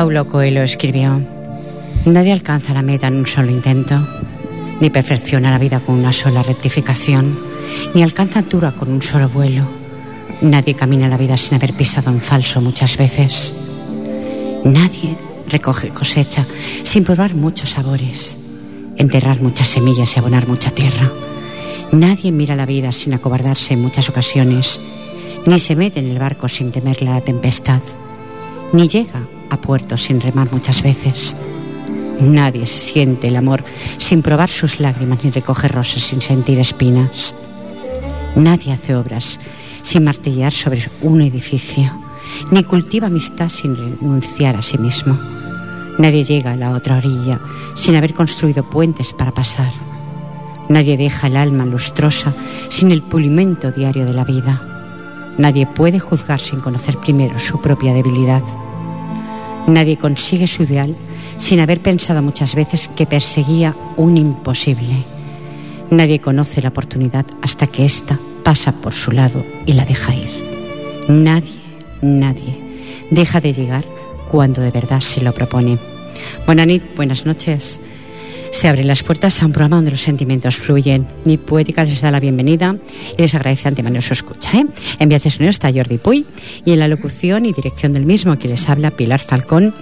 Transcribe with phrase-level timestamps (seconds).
[0.00, 1.20] Paulo Coelho escribió,
[2.06, 4.00] Nadie alcanza la meta en un solo intento,
[4.80, 7.38] ni perfecciona la vida con una sola rectificación,
[7.92, 9.62] ni alcanza altura con un solo vuelo.
[10.40, 13.52] Nadie camina la vida sin haber pisado en falso muchas veces.
[14.64, 15.18] Nadie
[15.48, 16.46] recoge cosecha
[16.82, 18.38] sin probar muchos sabores,
[18.96, 21.12] enterrar muchas semillas y abonar mucha tierra.
[21.92, 24.80] Nadie mira la vida sin acobardarse en muchas ocasiones,
[25.46, 27.82] ni se mete en el barco sin temerle a la tempestad,
[28.72, 31.36] ni llega a puerto sin remar muchas veces.
[32.20, 33.64] Nadie siente el amor
[33.98, 37.34] sin probar sus lágrimas ni recoge rosas sin sentir espinas.
[38.36, 39.38] Nadie hace obras
[39.82, 41.90] sin martillar sobre un edificio,
[42.50, 45.18] ni cultiva amistad sin renunciar a sí mismo.
[45.98, 47.40] Nadie llega a la otra orilla
[47.74, 49.72] sin haber construido puentes para pasar.
[50.68, 52.32] Nadie deja el alma lustrosa
[52.68, 54.62] sin el pulimento diario de la vida.
[55.36, 58.42] Nadie puede juzgar sin conocer primero su propia debilidad.
[59.70, 60.96] Nadie consigue su ideal
[61.38, 65.04] sin haber pensado muchas veces que perseguía un imposible.
[65.90, 70.28] Nadie conoce la oportunidad hasta que ésta pasa por su lado y la deja ir.
[71.08, 71.60] Nadie,
[72.02, 72.58] nadie
[73.10, 73.84] deja de llegar
[74.28, 75.78] cuando de verdad se lo propone.
[76.46, 77.80] Buenas noches
[78.50, 81.06] se abren las puertas a un programa donde los sentimientos fluyen.
[81.24, 82.76] Nit Poética les da la bienvenida
[83.16, 84.58] y les agradece antemano su escucha.
[84.58, 84.66] ¿eh?
[84.98, 86.26] En Vías de está Jordi Puy
[86.64, 89.74] y en la locución y dirección del mismo que les habla Pilar Falcón.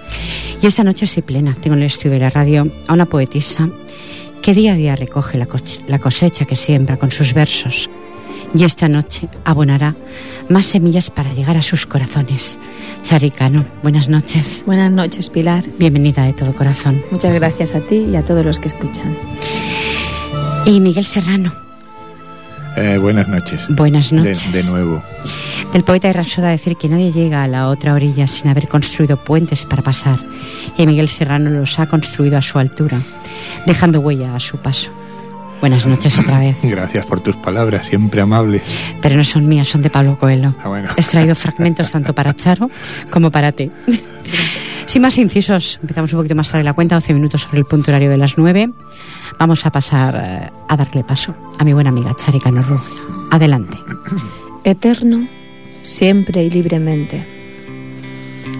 [0.61, 3.69] Y esta noche soy plena, tengo en el estudio de la radio a una poetisa
[4.41, 7.89] que día a día recoge la cosecha que siembra con sus versos
[8.53, 9.95] y esta noche abonará
[10.49, 12.59] más semillas para llegar a sus corazones.
[13.01, 14.63] Charicano, buenas noches.
[14.65, 15.63] Buenas noches, Pilar.
[15.77, 17.03] Bienvenida de todo corazón.
[17.11, 19.17] Muchas gracias a ti y a todos los que escuchan.
[20.65, 21.53] Y Miguel Serrano.
[22.75, 23.67] Eh, buenas noches.
[23.69, 24.51] Buenas noches.
[24.53, 25.01] De, nuevo.
[25.73, 29.17] Del poeta de Rapsoda decir que nadie llega a la otra orilla sin haber construido
[29.17, 30.17] puentes para pasar.
[30.77, 32.99] Y Miguel Serrano los ha construido a su altura,
[33.65, 34.91] dejando huella a su paso.
[35.59, 36.57] Buenas noches otra vez.
[36.63, 38.63] Gracias por tus palabras, siempre amables.
[39.01, 40.55] Pero no son mías, son de Pablo Coelho.
[40.63, 40.89] Ah, bueno.
[40.95, 42.69] He traído fragmentos tanto para Charo
[43.09, 43.69] como para ti.
[44.85, 47.91] Sin más incisos, empezamos un poquito más tarde la cuenta, 12 minutos sobre el punto
[47.91, 48.71] horario de las 9.
[49.37, 52.79] Vamos a pasar eh, a darle paso a mi buena amiga Chari Canorru.
[53.29, 53.77] Adelante.
[54.63, 55.27] Eterno,
[55.83, 57.25] siempre y libremente.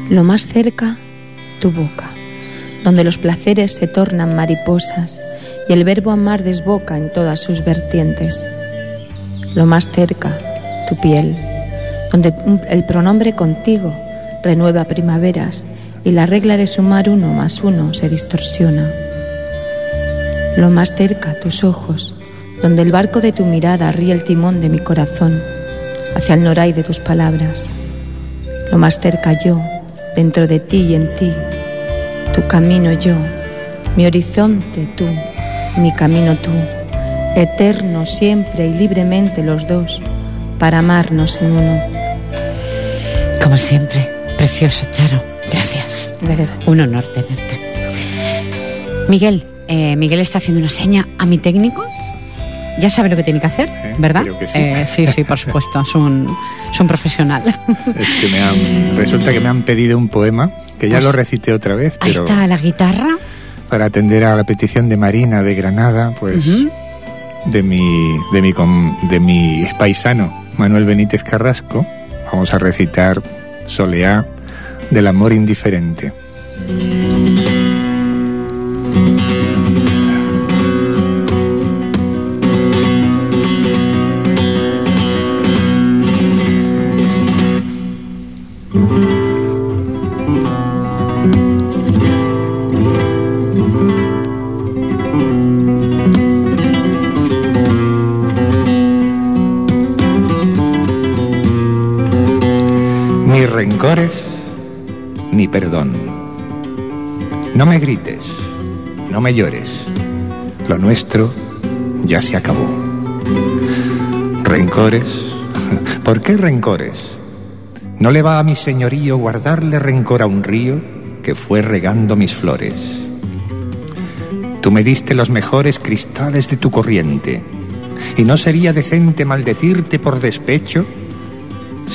[0.10, 0.98] Lo más cerca,
[1.62, 2.12] tu boca,
[2.84, 5.22] donde los placeres se tornan mariposas
[5.70, 8.46] y el verbo amar desboca en todas sus vertientes.
[9.54, 10.36] Lo más cerca,
[10.90, 11.38] tu piel,
[12.12, 12.34] donde
[12.70, 13.94] el pronombre contigo
[14.44, 15.68] renueva primaveras
[16.04, 18.90] y la regla de sumar uno más uno se distorsiona.
[20.58, 22.16] Lo más cerca, tus ojos,
[22.64, 25.40] donde el barco de tu mirada ríe el timón de mi corazón
[26.16, 27.68] hacia el noray de tus palabras.
[28.72, 29.62] Lo más cerca yo,
[30.16, 31.32] dentro de ti y en ti,
[32.34, 33.14] tu camino yo,
[33.96, 35.06] mi horizonte tú,
[35.78, 36.52] mi camino tú,
[37.36, 40.02] eterno siempre y libremente los dos,
[40.58, 41.82] para amarnos en uno.
[43.44, 44.08] Como siempre,
[44.38, 45.24] precioso Charo.
[45.52, 46.10] Gracias.
[46.66, 47.60] Un honor tenerte.
[49.08, 51.86] Miguel, eh, Miguel está haciendo una seña a mi técnico.
[52.80, 54.22] Ya sabe lo que tiene que hacer, ¿verdad?
[54.22, 54.58] Creo que sí.
[54.58, 55.82] Eh, sí, sí, por supuesto.
[55.82, 56.34] Es un,
[56.72, 57.44] es un profesional.
[58.00, 61.12] Es que me han, resulta que me han pedido un poema, que ya Pues, lo
[61.12, 63.18] recité otra vez, Ahí está la guitarra.
[63.70, 66.46] Para atender a la petición de Marina de Granada, pues
[67.46, 68.54] de mi de mi
[69.10, 71.86] de mi paisano Manuel Benítez Carrasco,
[72.32, 73.22] vamos a recitar
[73.68, 74.28] Soleá
[74.90, 76.12] del amor indiferente.
[103.80, 104.12] Rencores
[105.32, 105.94] ni perdón.
[107.56, 108.26] No me grites,
[109.10, 109.86] no me llores.
[110.68, 111.32] Lo nuestro
[112.04, 112.68] ya se acabó.
[114.44, 115.32] Rencores,
[116.04, 117.12] ¿por qué rencores?
[118.00, 120.82] ¿No le va a mi señorío guardarle rencor a un río
[121.24, 123.00] que fue regando mis flores?
[124.60, 127.46] Tú me diste los mejores cristales de tu corriente,
[128.18, 130.86] y no sería decente maldecirte por despecho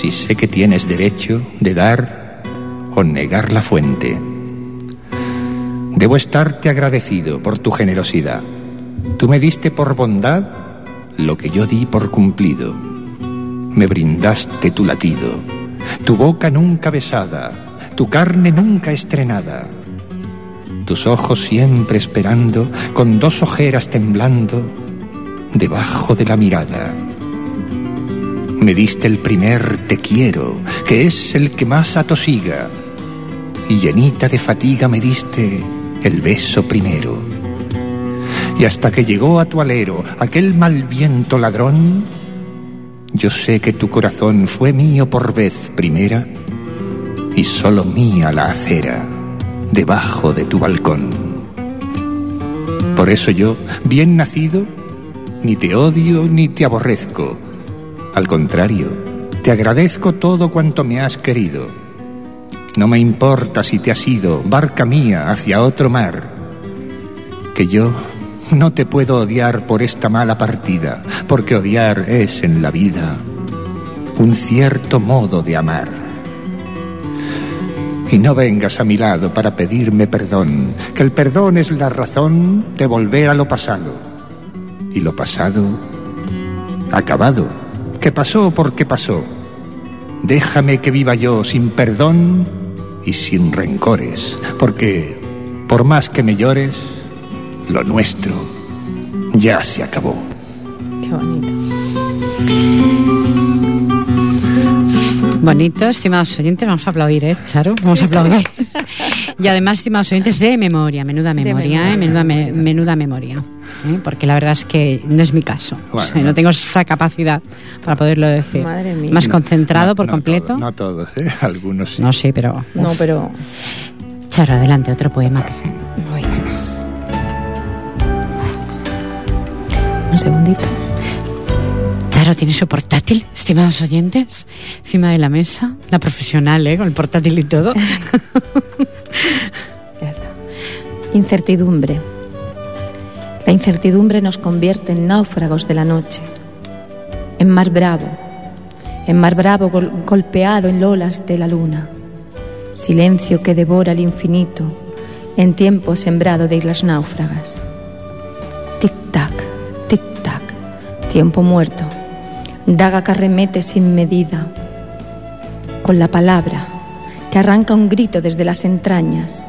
[0.05, 2.43] si sé que tienes derecho de dar
[2.95, 4.21] o negar la fuente.
[5.93, 8.43] Debo estarte agradecido por tu generosidad.
[9.17, 10.45] Tú me diste por bondad
[11.17, 12.75] lo que yo di por cumplido.
[12.75, 15.41] Me brindaste tu latido,
[16.05, 17.53] tu boca nunca besada,
[17.95, 19.67] tu carne nunca estrenada,
[20.85, 24.63] tus ojos siempre esperando, con dos ojeras temblando,
[25.55, 26.93] debajo de la mirada.
[28.65, 30.57] Me diste el primer te quiero,
[30.87, 32.71] que es el que más atosiga,
[33.69, 35.63] y llenita de fatiga me diste
[36.03, 37.19] el beso primero.
[38.59, 42.05] Y hasta que llegó a tu alero aquel mal viento ladrón,
[43.13, 46.27] yo sé que tu corazón fue mío por vez primera,
[47.37, 49.07] y solo mía la acera
[49.73, 51.11] debajo de tu balcón.
[52.97, 54.67] Por eso yo, bien nacido,
[55.43, 57.44] ni te odio ni te aborrezco.
[58.15, 58.93] Al contrario,
[59.43, 61.67] te agradezco todo cuanto me has querido.
[62.77, 66.33] No me importa si te has ido, barca mía, hacia otro mar,
[67.57, 67.93] que yo
[68.53, 73.17] no te puedo odiar por esta mala partida, porque odiar es en la vida
[74.19, 75.89] un cierto modo de amar.
[78.13, 82.77] Y no vengas a mi lado para pedirme perdón, que el perdón es la razón
[82.77, 83.93] de volver a lo pasado.
[84.93, 85.65] Y lo pasado,
[86.93, 87.64] acabado,
[88.05, 89.25] que pasó porque pasó.
[90.23, 92.47] Déjame que viva yo sin perdón
[93.03, 95.19] y sin rencores, porque
[95.69, 96.77] por más que me llores,
[97.71, 98.35] lo nuestro
[99.33, 100.15] ya se acabó.
[101.01, 101.49] Qué bonito.
[105.41, 107.75] Bonito, estimados oyentes, vamos a aplaudir, ¿eh, Charo?
[107.83, 108.47] Vamos a aplaudir.
[109.39, 111.97] Y además, estimados oyentes, de memoria, menuda memoria, ¿eh?
[111.97, 113.37] menuda, me- menuda memoria.
[113.39, 113.99] ¿eh?
[114.05, 115.77] Porque la verdad es que no es mi caso.
[115.93, 116.29] O sea, Bueno.
[116.29, 117.43] no tengo esa capacidad
[117.85, 118.63] para poderlo decir.
[118.63, 119.11] Madre mía.
[119.13, 120.47] Más concentrado No- por no completo.
[120.49, 121.29] todos, no todos, ¿eh?
[121.41, 122.03] algunos sí.
[122.03, 122.65] No sé, pero.
[122.75, 123.31] No, pero.
[124.31, 125.45] Charo, adelante, otro poema.
[126.11, 126.23] Voy.
[130.13, 130.61] Un segundito.
[132.11, 134.47] Charo tiene su portátil, estimados oyentes,
[134.85, 135.75] encima de la mesa.
[135.91, 136.77] La profesional, ¿eh?
[136.79, 137.75] Con el portátil y todo.
[140.01, 140.27] Ya está.
[141.13, 142.01] Incertidumbre.
[143.47, 146.23] La incertidumbre nos convierte en náufragos de la noche,
[147.39, 148.07] en mar bravo,
[149.07, 151.89] en mar bravo gol- golpeado en lolas de la luna,
[152.73, 154.65] silencio que devora el infinito,
[155.37, 157.63] en tiempo sembrado de islas náufragas.
[158.81, 159.33] Tic-tac,
[159.89, 160.43] tic-tac,
[161.13, 161.85] tiempo muerto,
[162.67, 164.47] daga que arremete sin medida,
[165.83, 166.67] con la palabra
[167.35, 169.45] que arranca un grito desde las entrañas,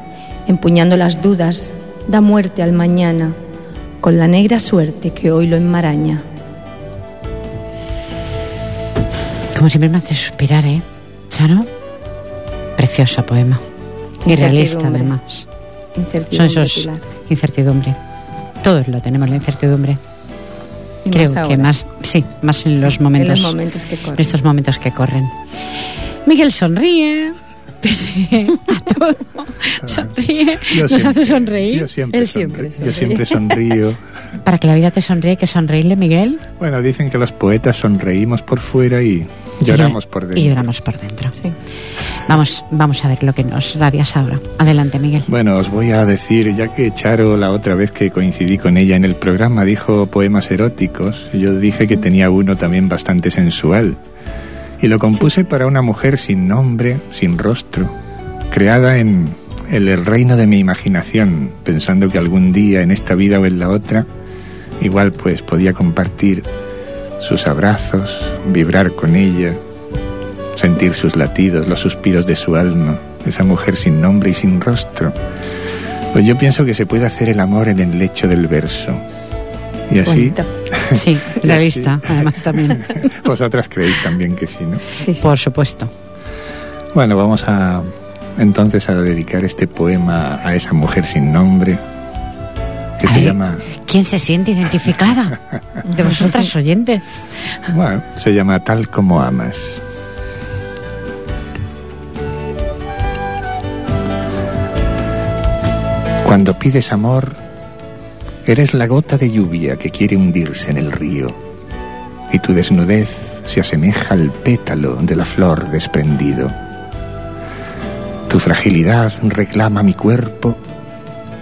[0.47, 1.71] empuñando las dudas,
[2.07, 3.31] da muerte al mañana,
[4.01, 6.23] con la negra suerte que hoy lo enmaraña.
[9.55, 10.81] Como siempre me hace suspirar, ¿eh?
[11.29, 11.63] Charo,
[12.75, 13.59] precioso poema.
[14.25, 15.45] Y realista, además.
[16.31, 16.97] Son esos Pilar.
[17.29, 17.95] incertidumbre.
[18.63, 19.95] Todos lo tenemos, la incertidumbre.
[21.05, 24.13] Y Creo más que más, sí, más en los momentos, en los momentos que corren.
[24.15, 25.29] en estos momentos que corren.
[26.25, 27.44] Miguel sonríe,
[27.87, 29.15] pese a todo,
[29.85, 31.79] sonríe, Yo nos siempre- hace sonreír.
[31.79, 32.71] Yo siempre, Él siempre sonrío.
[32.71, 32.87] sonríe.
[32.87, 33.97] Yo siempre sonrío.
[34.43, 36.39] Para que la vida te sonríe, hay que sonreírle, Miguel.
[36.59, 39.25] Bueno, dicen que los poetas sonreímos por fuera y
[39.61, 40.39] lloramos por dentro.
[40.39, 41.29] Y lloramos por dentro.
[41.33, 41.51] Sí.
[42.27, 44.39] Vamos, vamos a ver lo que nos radias ahora.
[44.57, 45.23] Adelante, Miguel.
[45.27, 48.95] Bueno, os voy a decir, ya que Charo la otra vez que coincidí con ella
[48.95, 53.95] en el programa dijo poemas eróticos, yo dije que tenía uno también bastante sensual.
[54.85, 57.89] Y lo compuse para una mujer sin nombre, sin rostro,
[58.51, 59.27] creada en
[59.71, 63.69] el, reino de mi imaginación, pensando que algún día en esta vida o en la
[63.69, 64.05] otra,
[64.81, 66.43] igual pues podía compartir
[67.19, 69.55] sus abrazos, vibrar con ella,
[70.55, 75.11] sentir sus latidos, los suspiros de su alma, esa mujer sin nombre y sin rostro.
[76.13, 78.95] Pues yo pienso que se puede hacer el amor en el lecho del verso.
[79.89, 80.31] Y así.
[80.95, 82.83] Sí, la así- vista, además también.
[83.25, 84.77] vosotras creéis también que sí, ¿no?
[85.03, 85.21] Sí, sí.
[85.21, 85.89] Por supuesto.
[86.93, 87.81] Bueno, vamos a
[88.37, 91.77] entonces a dedicar este poema a esa mujer sin nombre
[92.99, 95.39] que se llama, ¿Quién se siente identificada?
[95.95, 97.01] De vosotras oyentes.
[97.73, 99.79] bueno, se llama Tal como amas.
[106.25, 107.35] Cuando pides amor,
[108.47, 111.35] Eres la gota de lluvia que quiere hundirse en el río,
[112.31, 113.09] y tu desnudez
[113.43, 116.51] se asemeja al pétalo de la flor desprendido.
[118.29, 120.55] Tu fragilidad reclama mi cuerpo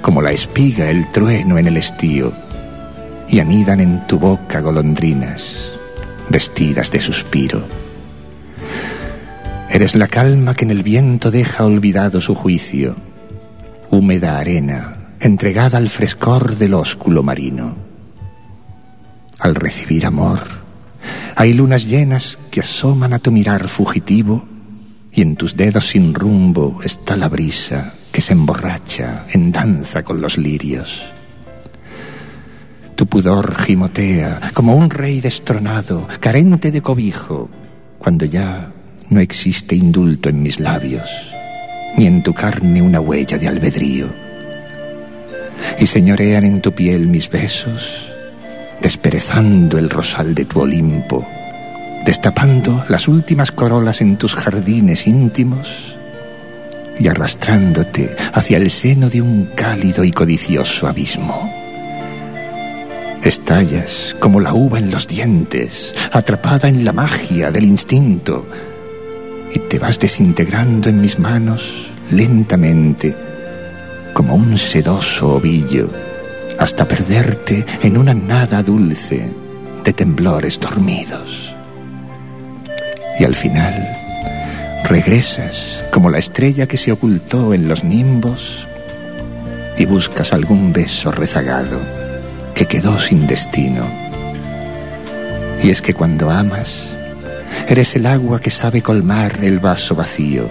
[0.01, 2.31] como la espiga el trueno en el estío,
[3.27, 5.71] y anidan en tu boca golondrinas
[6.29, 7.67] vestidas de suspiro.
[9.69, 12.95] Eres la calma que en el viento deja olvidado su juicio,
[13.89, 17.75] húmeda arena entregada al frescor del ósculo marino.
[19.39, 20.41] Al recibir amor,
[21.37, 24.45] hay lunas llenas que asoman a tu mirar fugitivo
[25.13, 30.19] y en tus dedos sin rumbo está la brisa que se emborracha en danza con
[30.19, 31.01] los lirios.
[32.95, 37.49] Tu pudor gimotea como un rey destronado, carente de cobijo,
[37.97, 38.73] cuando ya
[39.09, 41.09] no existe indulto en mis labios,
[41.97, 44.22] ni en tu carne una huella de albedrío.
[45.79, 48.09] Y señorean en tu piel mis besos,
[48.81, 51.27] desperezando el rosal de tu Olimpo,
[52.05, 55.97] destapando las últimas corolas en tus jardines íntimos
[56.99, 61.51] y arrastrándote hacia el seno de un cálido y codicioso abismo.
[63.23, 68.45] Estallas como la uva en los dientes, atrapada en la magia del instinto,
[69.53, 73.15] y te vas desintegrando en mis manos lentamente,
[74.13, 75.89] como un sedoso ovillo,
[76.59, 79.31] hasta perderte en una nada dulce
[79.83, 81.53] de temblores dormidos.
[83.19, 83.97] Y al final
[84.83, 88.67] regresas como la estrella que se ocultó en los nimbos
[89.77, 91.79] y buscas algún beso rezagado
[92.53, 93.85] que quedó sin destino.
[95.63, 96.95] Y es que cuando amas,
[97.67, 100.49] eres el agua que sabe colmar el vaso vacío,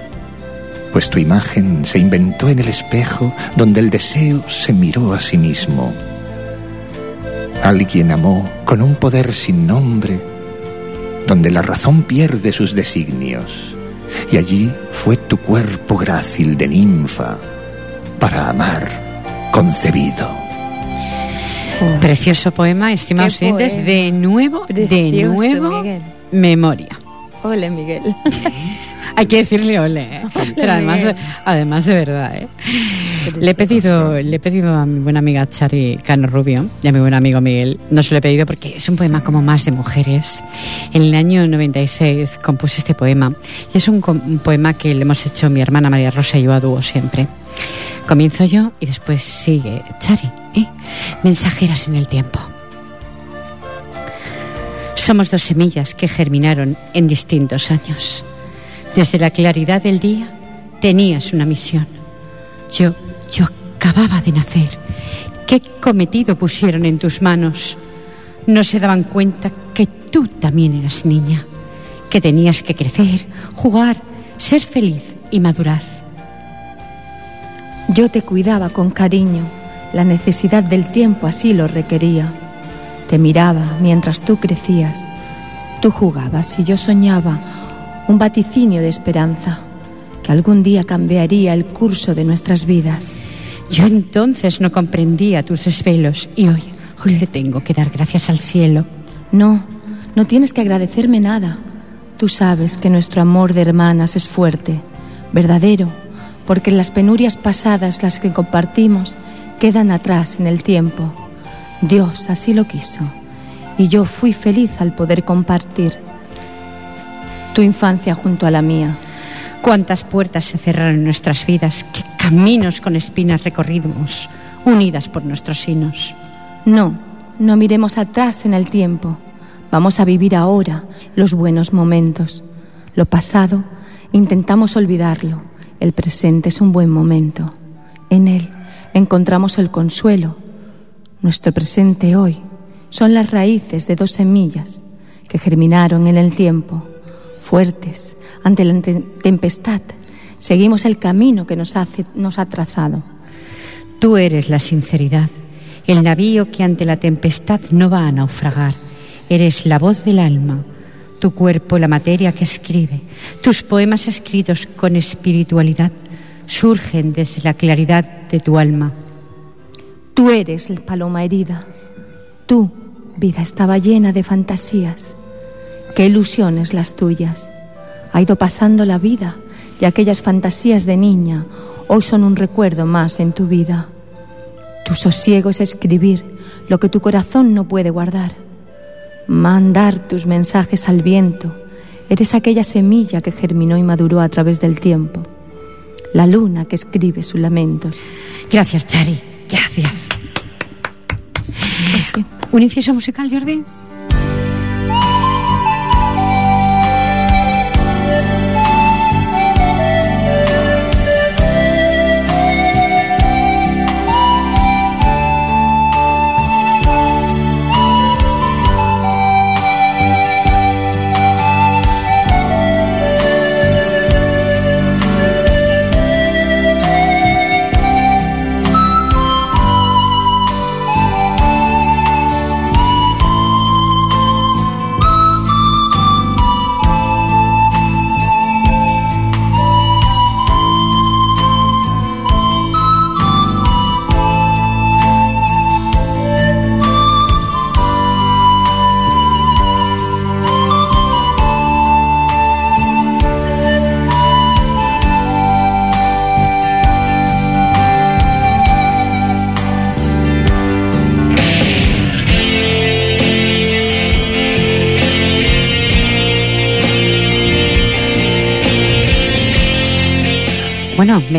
[0.92, 5.38] pues tu imagen se inventó en el espejo donde el deseo se miró a sí
[5.38, 5.92] mismo.
[7.62, 10.20] Alguien amó con un poder sin nombre,
[11.26, 13.74] donde la razón pierde sus designios,
[14.30, 17.38] y allí fue tu cuerpo grácil de ninfa
[18.18, 18.88] para amar
[19.52, 20.42] concebido.
[22.00, 25.82] Precioso poema, estimados oyentes, de nuevo, de nuevo,
[26.30, 26.98] memoria.
[27.42, 28.02] Ole, Miguel.
[29.16, 30.22] Hay que decirle ole, ¿eh?
[30.54, 31.14] pero además,
[31.44, 32.36] además de verdad.
[32.36, 32.48] ¿eh?
[33.38, 36.92] Le he pedido, le he pedido a mi buena amiga Chari Cano Rubio y a
[36.92, 37.78] mi buen amigo Miguel.
[37.90, 40.42] No se lo he pedido porque es un poema como más de mujeres.
[40.92, 43.34] En el año 96 compuse este poema
[43.72, 46.52] y es un, un poema que le hemos hecho mi hermana María Rosa y yo
[46.52, 47.26] a dúo siempre.
[48.06, 50.30] Comienzo yo y después sigue Chari.
[50.56, 50.66] ¿eh?
[51.22, 52.40] Mensajeras en el tiempo.
[54.94, 58.24] Somos dos semillas que germinaron en distintos años.
[58.94, 60.28] Desde la claridad del día
[60.80, 61.86] tenías una misión.
[62.70, 62.94] Yo,
[63.30, 63.46] yo
[63.76, 64.68] acababa de nacer.
[65.46, 67.78] ¿Qué cometido pusieron en tus manos?
[68.46, 71.46] No se daban cuenta que tú también eras niña,
[72.10, 73.96] que tenías que crecer, jugar,
[74.36, 75.82] ser feliz y madurar.
[77.88, 79.44] Yo te cuidaba con cariño,
[79.94, 82.30] la necesidad del tiempo así lo requería.
[83.08, 85.04] Te miraba mientras tú crecías.
[85.80, 87.38] Tú jugabas y yo soñaba
[88.12, 89.60] un vaticinio de esperanza
[90.22, 93.14] que algún día cambiaría el curso de nuestras vidas.
[93.70, 96.62] Yo entonces no comprendía tus desvelos y hoy,
[97.02, 98.84] hoy le tengo que dar gracias al cielo.
[99.32, 99.64] No,
[100.14, 101.56] no tienes que agradecerme nada.
[102.18, 104.78] Tú sabes que nuestro amor de hermanas es fuerte,
[105.32, 105.88] verdadero,
[106.46, 109.16] porque las penurias pasadas, las que compartimos,
[109.58, 111.10] quedan atrás en el tiempo.
[111.80, 113.00] Dios así lo quiso,
[113.78, 116.11] y yo fui feliz al poder compartir
[117.52, 118.96] tu infancia junto a la mía.
[119.62, 124.28] Cuántas puertas se cerraron en nuestras vidas, qué caminos con espinas recorrimos,
[124.64, 126.14] unidas por nuestros sinos.
[126.64, 126.98] No,
[127.38, 129.16] no miremos atrás en el tiempo.
[129.70, 132.42] Vamos a vivir ahora los buenos momentos.
[132.94, 133.64] Lo pasado
[134.12, 135.42] intentamos olvidarlo.
[135.80, 137.54] El presente es un buen momento.
[138.10, 138.48] En él
[138.94, 140.36] encontramos el consuelo.
[141.22, 142.40] Nuestro presente hoy
[142.90, 144.80] son las raíces de dos semillas
[145.28, 146.86] que germinaron en el tiempo,
[147.52, 149.82] fuertes ante la tempestad.
[150.38, 153.02] Seguimos el camino que nos, hace, nos ha trazado.
[153.98, 155.28] Tú eres la sinceridad,
[155.86, 158.72] el navío que ante la tempestad no va a naufragar.
[159.28, 160.64] Eres la voz del alma,
[161.20, 163.02] tu cuerpo la materia que escribe.
[163.42, 165.92] Tus poemas escritos con espiritualidad
[166.46, 168.94] surgen desde la claridad de tu alma.
[170.14, 171.66] Tú eres la paloma herida.
[172.46, 172.70] Tu
[173.18, 175.14] vida estaba llena de fantasías.
[175.94, 177.50] Qué ilusiones las tuyas.
[178.12, 179.36] Ha ido pasando la vida
[179.80, 181.44] y aquellas fantasías de niña
[181.88, 183.88] hoy son un recuerdo más en tu vida.
[184.86, 186.24] Tu sosiego es escribir
[186.68, 188.32] lo que tu corazón no puede guardar.
[189.26, 191.54] Mandar tus mensajes al viento.
[192.08, 195.22] Eres aquella semilla que germinó y maduró a través del tiempo.
[196.14, 197.94] La luna que escribe sus lamentos.
[198.50, 199.18] Gracias, Chari.
[199.48, 200.08] Gracias.
[201.92, 202.12] Pues.
[202.50, 203.62] ¿Un inciso musical, Jordi?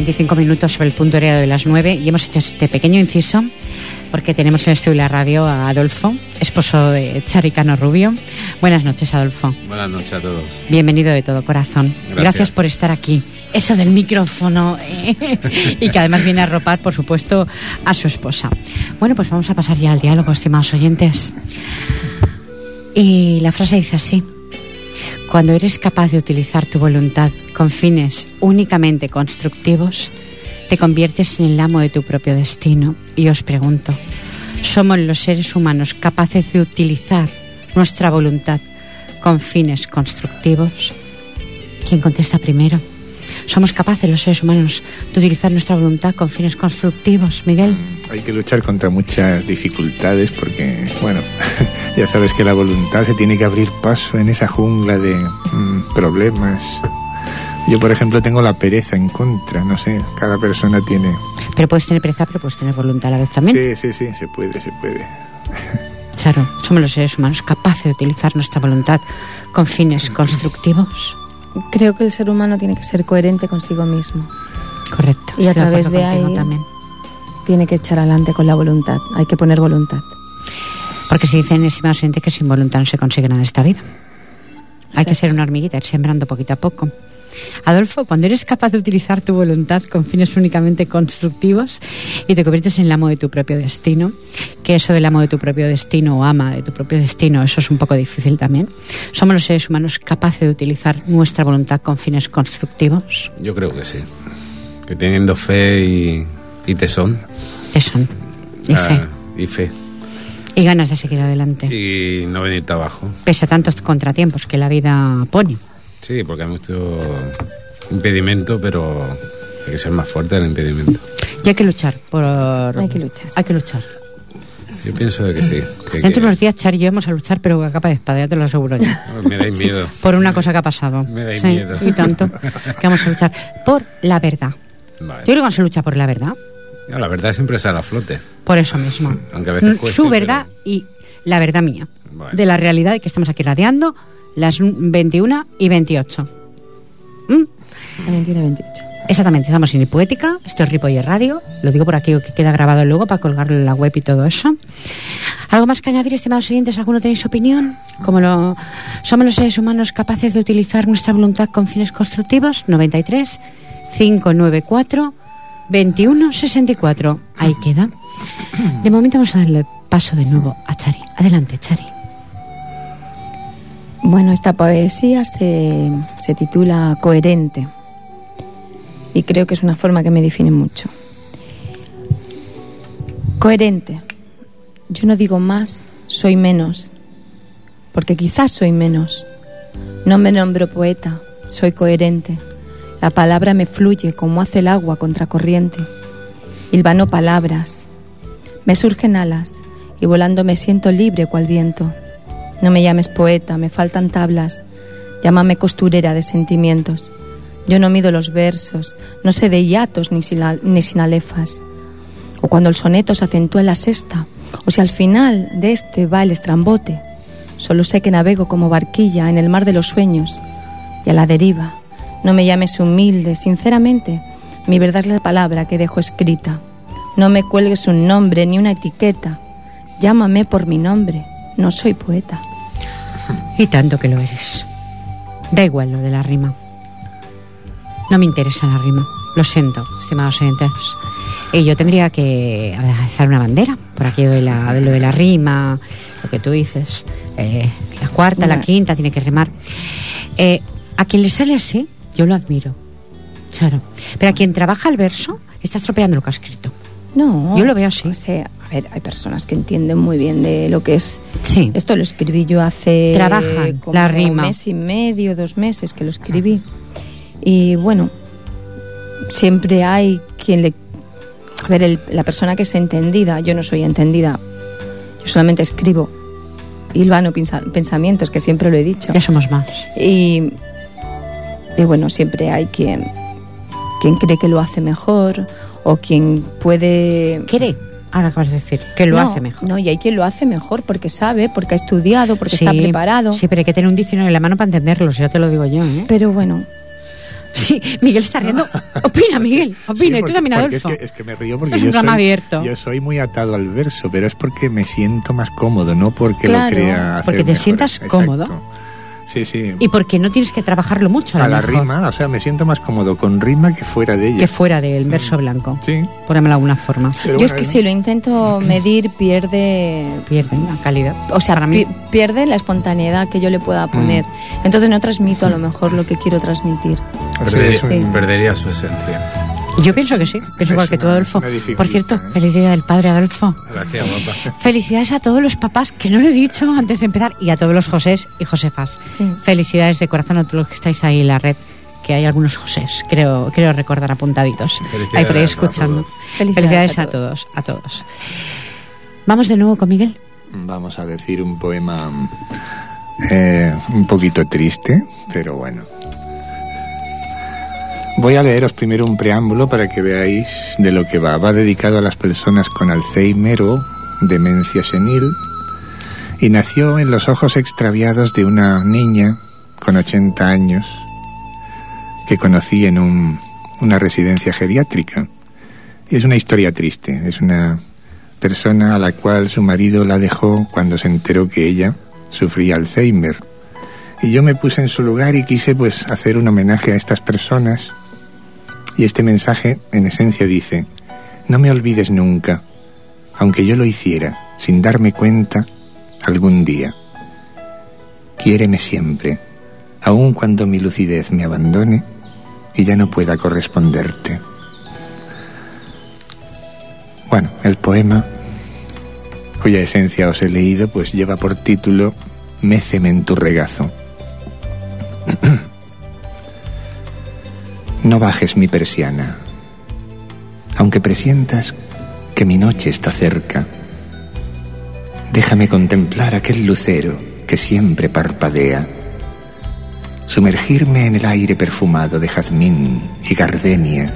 [0.04, 3.42] 25 minutos sobre el punto horario de las 9 y hemos hecho este pequeño inciso
[4.12, 8.14] porque tenemos en el estudio de la radio a Adolfo, esposo de Charicano Rubio.
[8.60, 9.56] Buenas noches, Adolfo.
[9.66, 10.44] Buenas noches a todos.
[10.68, 11.96] Bienvenido de todo corazón.
[12.14, 12.52] Gracias.
[12.52, 13.24] por estar aquí.
[13.54, 15.38] Eso del micrófono ¿eh?
[15.80, 17.48] y que además viene a arropar, por supuesto,
[17.86, 18.50] a su esposa.
[19.00, 21.32] Bueno, pues vamos a pasar ya al diálogo, estimados oyentes.
[22.94, 24.22] Y la frase dice así.
[25.34, 30.12] Cuando eres capaz de utilizar tu voluntad con fines únicamente constructivos,
[30.70, 32.94] te conviertes en el amo de tu propio destino.
[33.16, 33.98] Y os pregunto,
[34.62, 37.28] ¿somos los seres humanos capaces de utilizar
[37.74, 38.62] nuestra voluntad
[39.24, 40.94] con fines constructivos?
[41.90, 42.80] ¿Quién contesta primero?
[43.48, 47.76] ¿Somos capaces los seres humanos de utilizar nuestra voluntad con fines constructivos, Miguel?
[48.12, 51.22] Hay que luchar contra muchas dificultades porque, bueno,
[51.98, 55.94] ya sabes que la voluntad se tiene que abrir paso en esa jungla de mm,
[55.94, 56.82] problemas.
[57.70, 61.16] Yo, por ejemplo, tengo la pereza en contra, no sé, cada persona tiene...
[61.56, 63.56] Pero puedes tener pereza, pero puedes tener voluntad a la vez también.
[63.56, 65.06] Sí, sí, sí, se puede, se puede.
[66.22, 69.02] Claro, somos los seres humanos capaces de utilizar nuestra voluntad
[69.52, 71.18] con fines constructivos.
[71.72, 74.26] Creo que el ser humano tiene que ser coherente consigo mismo.
[74.96, 75.34] Correcto.
[75.38, 76.62] Y a través de ahí- también.
[77.46, 79.00] Tiene que echar adelante con la voluntad.
[79.16, 80.00] Hay que poner voluntad.
[81.10, 83.80] Porque se dicen, estimados oyentes, que sin voluntad no se consigue nada en esta vida.
[84.96, 85.16] Hay que Exacto.
[85.16, 86.90] ser una hormiguita, ir sembrando poquito a poco.
[87.66, 91.80] Adolfo, cuando eres capaz de utilizar tu voluntad con fines únicamente constructivos
[92.28, 94.12] y te conviertes en el amo de tu propio destino,
[94.64, 97.60] que eso del amo de tu propio destino o ama de tu propio destino, eso
[97.60, 98.70] es un poco difícil también.
[99.12, 103.32] ¿Somos los seres humanos capaces de utilizar nuestra voluntad con fines constructivos?
[103.40, 104.00] Yo creo que sí.
[104.88, 106.28] Que teniendo fe y,
[106.68, 107.18] y tesón.
[107.74, 108.00] Eso.
[108.68, 109.42] Y ah, fe.
[109.42, 109.83] y fe.
[110.56, 111.66] Y ganas de seguir adelante.
[111.66, 113.10] Y no venirte abajo.
[113.24, 115.58] Pese a tantos contratiempos que la vida pone.
[116.02, 117.00] Sí, porque hay mucho
[117.92, 119.04] impedimento, pero
[119.66, 121.00] hay que ser más fuerte en el impedimento.
[121.44, 122.24] Y hay que luchar por...
[122.24, 123.26] Hay que luchar.
[123.36, 123.82] Hay que luchar.
[124.86, 125.56] Yo pienso de que sí.
[125.92, 127.88] que- Dentro de que- unos días, Char y yo vamos a luchar, pero a capa
[127.88, 128.90] de espada, ya te lo aseguro yo.
[129.30, 129.88] me dais miedo.
[130.02, 131.04] Por una cosa que ha pasado.
[131.06, 131.78] Me dais Sí, miedo.
[131.82, 132.30] Y tanto.
[132.30, 133.32] Que vamos a luchar
[133.66, 134.52] por la verdad.
[135.00, 135.22] Vale.
[135.22, 136.34] Yo creo que no se lucha por la verdad.
[136.90, 138.20] Ya, La verdad siempre sale a flote.
[138.44, 139.16] Por eso mismo.
[139.34, 140.86] Aunque a veces cueste, Su verdad pero- y
[141.26, 141.88] la verdad mía.
[142.12, 142.32] Bueno.
[142.36, 143.96] De la realidad de que estamos aquí radiando
[144.36, 146.28] las 21 y 28.
[147.30, 147.44] ¿Mm?
[148.06, 148.70] También tiene 28.
[149.10, 152.86] Exactamente, estamos en Poética, esto es Ripoller Radio, lo digo por aquí que queda grabado
[152.86, 154.56] luego para colgarlo en la web y todo eso.
[155.50, 156.78] ¿Algo más que añadir, estimados oyentes?
[156.78, 157.76] ¿Alguno tenéis opinión?
[158.06, 158.56] Como lo,
[159.04, 162.64] ¿Somos los seres humanos capaces de utilizar nuestra voluntad con fines constructivos?
[162.68, 163.40] 93
[163.98, 165.14] 594
[165.70, 167.20] 21 64.
[167.38, 167.90] Ahí queda.
[168.84, 171.00] De momento vamos a darle paso de nuevo a Chari.
[171.18, 171.86] Adelante, Chari.
[174.04, 175.90] Bueno, esta poesía se,
[176.22, 177.68] se titula Coherente
[179.14, 180.90] y creo que es una forma que me define mucho.
[183.40, 184.02] Coherente.
[184.90, 186.92] Yo no digo más, soy menos,
[187.94, 189.26] porque quizás soy menos.
[190.06, 192.38] No me nombro poeta, soy coherente.
[193.04, 195.84] La palabra me fluye como hace el agua contracorriente.
[196.72, 197.84] Hilvano palabras.
[198.64, 199.56] Me surgen alas
[200.00, 201.92] y volando me siento libre cual viento.
[202.62, 204.64] No me llames poeta, me faltan tablas.
[205.22, 207.12] Llámame costurera de sentimientos.
[207.68, 211.62] Yo no mido los versos, no sé de hiatos ni, sila- ni sinalefas.
[212.40, 214.28] o cuando el soneto se acentúa en la sexta,
[214.66, 217.02] o si al final de este va el estrambote.
[217.58, 220.40] Solo sé que navego como barquilla en el mar de los sueños
[221.06, 221.74] y a la deriva.
[222.24, 224.22] No me llames humilde, sinceramente,
[224.66, 226.60] mi verdad es la palabra que dejo escrita.
[227.18, 229.40] No me cuelgues un nombre ni una etiqueta.
[230.00, 231.26] Llámame por mi nombre.
[231.58, 232.42] No soy poeta.
[233.58, 234.66] Y tanto que lo eres.
[235.52, 236.54] Da igual lo de la rima.
[238.10, 239.06] No me interesa la rima.
[239.36, 240.72] Lo siento, estimados oyentes.
[241.52, 245.12] Y yo tendría que hacer una bandera por aquello de, la, de lo de la
[245.12, 245.80] rima,
[246.24, 247.06] lo que tú dices.
[247.38, 247.70] Eh,
[248.02, 249.50] la cuarta, la quinta, tiene que rimar.
[250.38, 250.62] Eh,
[250.98, 252.74] a quien le sale así, yo lo admiro.
[253.58, 253.80] Claro.
[254.18, 256.72] Pero a quien trabaja el verso, está estropeando lo que ha escrito.
[257.16, 257.56] No.
[257.58, 258.08] Yo lo veo así.
[258.08, 261.20] O sea, a ver, hay personas que entienden muy bien de lo que es.
[261.44, 261.70] Sí.
[261.76, 263.12] Esto lo escribí yo hace.
[263.14, 264.42] Trabajan como la rima.
[264.44, 266.62] Un mes y medio, dos meses que lo escribí.
[267.42, 268.10] Y bueno,
[269.30, 270.74] siempre hay quien le.
[271.64, 274.40] A ver, el- la persona que es entendida, yo no soy entendida.
[275.22, 276.10] Yo solamente escribo
[276.94, 279.14] hilvano pensa- pensamientos, que siempre lo he dicho.
[279.14, 279.66] Ya somos más.
[279.98, 280.52] Y,
[281.78, 283.06] y bueno, siempre hay quien,
[284.02, 285.48] quien cree que lo hace mejor
[285.84, 287.42] o quien puede...
[287.48, 287.76] Quiere,
[288.12, 289.68] ahora acabas de decir, que lo No, hace mejor.
[289.68, 292.78] No, y hay quien lo hace mejor porque sabe, porque ha estudiado, porque Sí, está
[292.78, 293.34] preparado.
[293.34, 295.50] Sí, pero hay que tener un diccionario en la mano para entenderlos, ya te lo
[295.50, 296.06] digo yo, ¿eh?
[296.08, 296.64] Pero bueno,
[297.56, 298.66] Sí, Miguel está riendo.
[299.04, 300.18] Opina, Miguel, opina.
[300.18, 300.90] Sí, y tú también, Adolfo.
[300.90, 302.64] Es que, es que me río porque es yo un soy, abierto.
[302.64, 306.48] yo soy muy atado al verso, pero es porque me siento más cómodo, no porque
[306.48, 307.64] Claro, lo crea hacer porque te mejor.
[307.64, 308.18] sientas Exacto.
[308.18, 308.46] cómodo.
[309.26, 309.74] Sí, sí.
[309.80, 311.38] Y porque no tienes que trabajarlo mucho.
[311.38, 314.16] a lo la mejor, rima, o sea, me siento más cómodo con rima que fuera
[314.18, 314.40] de ella.
[314.40, 315.80] Que fuera del verso blanco.
[315.82, 316.04] Sí.
[316.28, 317.12] Pónmelo de alguna forma.
[317.24, 320.06] pero yo es bueno, que si lo intento medir pierde...
[320.28, 321.16] Pierden la calidad.
[321.32, 321.86] O sea, para mí.
[321.86, 324.24] pi- pierde la espontaneidad que yo le pueda poner.
[324.26, 324.66] Mm.
[324.66, 326.98] Entonces no transmito a lo mejor lo que quiero transmitir.
[327.40, 328.02] Perdería, sí.
[328.12, 329.43] perdería su esencia.
[329.82, 330.40] Yo pienso que sí.
[330.40, 331.42] Pienso Es igual que tú, Adolfo.
[331.76, 332.20] Por cierto, ¿eh?
[332.34, 333.56] feliz día del padre, Adolfo.
[333.72, 334.58] Gracias, guapa.
[334.60, 337.58] Felicidades a todos los papás, que no lo he dicho antes de empezar, y a
[337.58, 338.92] todos los Josés y Josefas.
[339.08, 339.34] Sí.
[339.42, 341.56] Felicidades de corazón a todos los que estáis ahí en la red,
[342.06, 344.80] que hay algunos Josés, creo, creo recordar apuntaditos.
[344.92, 346.06] Felicidades Ahí por ahí escuchando.
[346.38, 347.48] Felicidades Felicidades, a a, todos.
[347.56, 348.06] a todos.
[349.26, 350.18] Vamos de nuevo con Miguel.
[350.52, 352.12] Vamos a decir un poema
[353.32, 355.84] eh, un poquito triste, pero bueno.
[358.18, 360.48] Voy a leeros primero un preámbulo para que veáis
[360.78, 361.38] de lo que va.
[361.38, 363.84] Va dedicado a las personas con Alzheimer o
[364.22, 365.24] demencia senil
[366.40, 369.38] y nació en los ojos extraviados de una niña
[369.80, 370.86] con 80 años
[372.28, 373.40] que conocí en un-
[373.82, 375.28] una residencia geriátrica.
[376.10, 377.80] Y es una historia triste, es una
[378.40, 381.96] persona a la cual su marido la dejó cuando se enteró que ella
[382.30, 383.38] sufría Alzheimer.
[384.22, 387.20] Y yo me puse en su lugar y quise pues hacer un homenaje a estas
[387.20, 387.92] personas.
[388.98, 390.86] Y este mensaje en esencia dice,
[391.48, 392.62] no me olvides nunca,
[393.36, 395.66] aunque yo lo hiciera sin darme cuenta
[396.24, 396.96] algún día.
[398.38, 399.40] Quiéreme siempre,
[400.02, 402.04] aun cuando mi lucidez me abandone
[402.76, 404.40] y ya no pueda corresponderte.
[407.30, 408.26] Bueno, el poema,
[409.62, 412.14] cuya esencia os he leído, pues lleva por título
[412.62, 413.92] Méceme en tu regazo.
[418.04, 419.38] No bajes mi persiana,
[420.76, 421.74] aunque presientas
[422.36, 423.66] que mi noche está cerca.
[425.32, 428.86] Déjame contemplar aquel lucero que siempre parpadea,
[430.28, 434.14] sumergirme en el aire perfumado de jazmín y gardenia,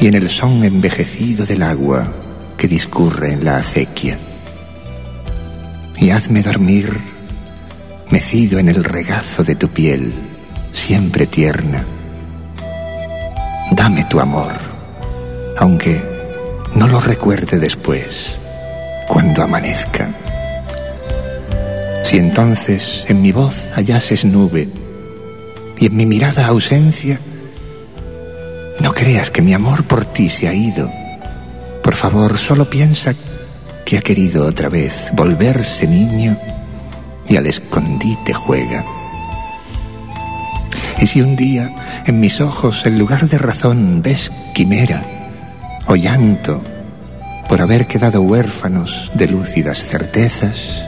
[0.00, 2.12] y en el son envejecido del agua
[2.56, 4.18] que discurre en la acequia.
[5.98, 6.98] Y hazme dormir
[8.10, 10.12] mecido en el regazo de tu piel,
[10.72, 11.84] siempre tierna.
[13.70, 14.52] Dame tu amor,
[15.56, 16.02] aunque
[16.74, 18.36] no lo recuerde después,
[19.08, 20.10] cuando amanezca.
[22.04, 24.68] Si entonces en mi voz hallases nube
[25.78, 27.20] y en mi mirada ausencia,
[28.80, 30.90] no creas que mi amor por ti se ha ido.
[31.82, 33.14] Por favor, solo piensa
[33.84, 36.36] que ha querido otra vez volverse niño
[37.28, 38.84] y al escondite juega.
[41.02, 41.68] Y si un día
[42.06, 45.02] en mis ojos en lugar de razón ves quimera
[45.88, 46.62] o llanto
[47.48, 50.86] por haber quedado huérfanos de lúcidas certezas,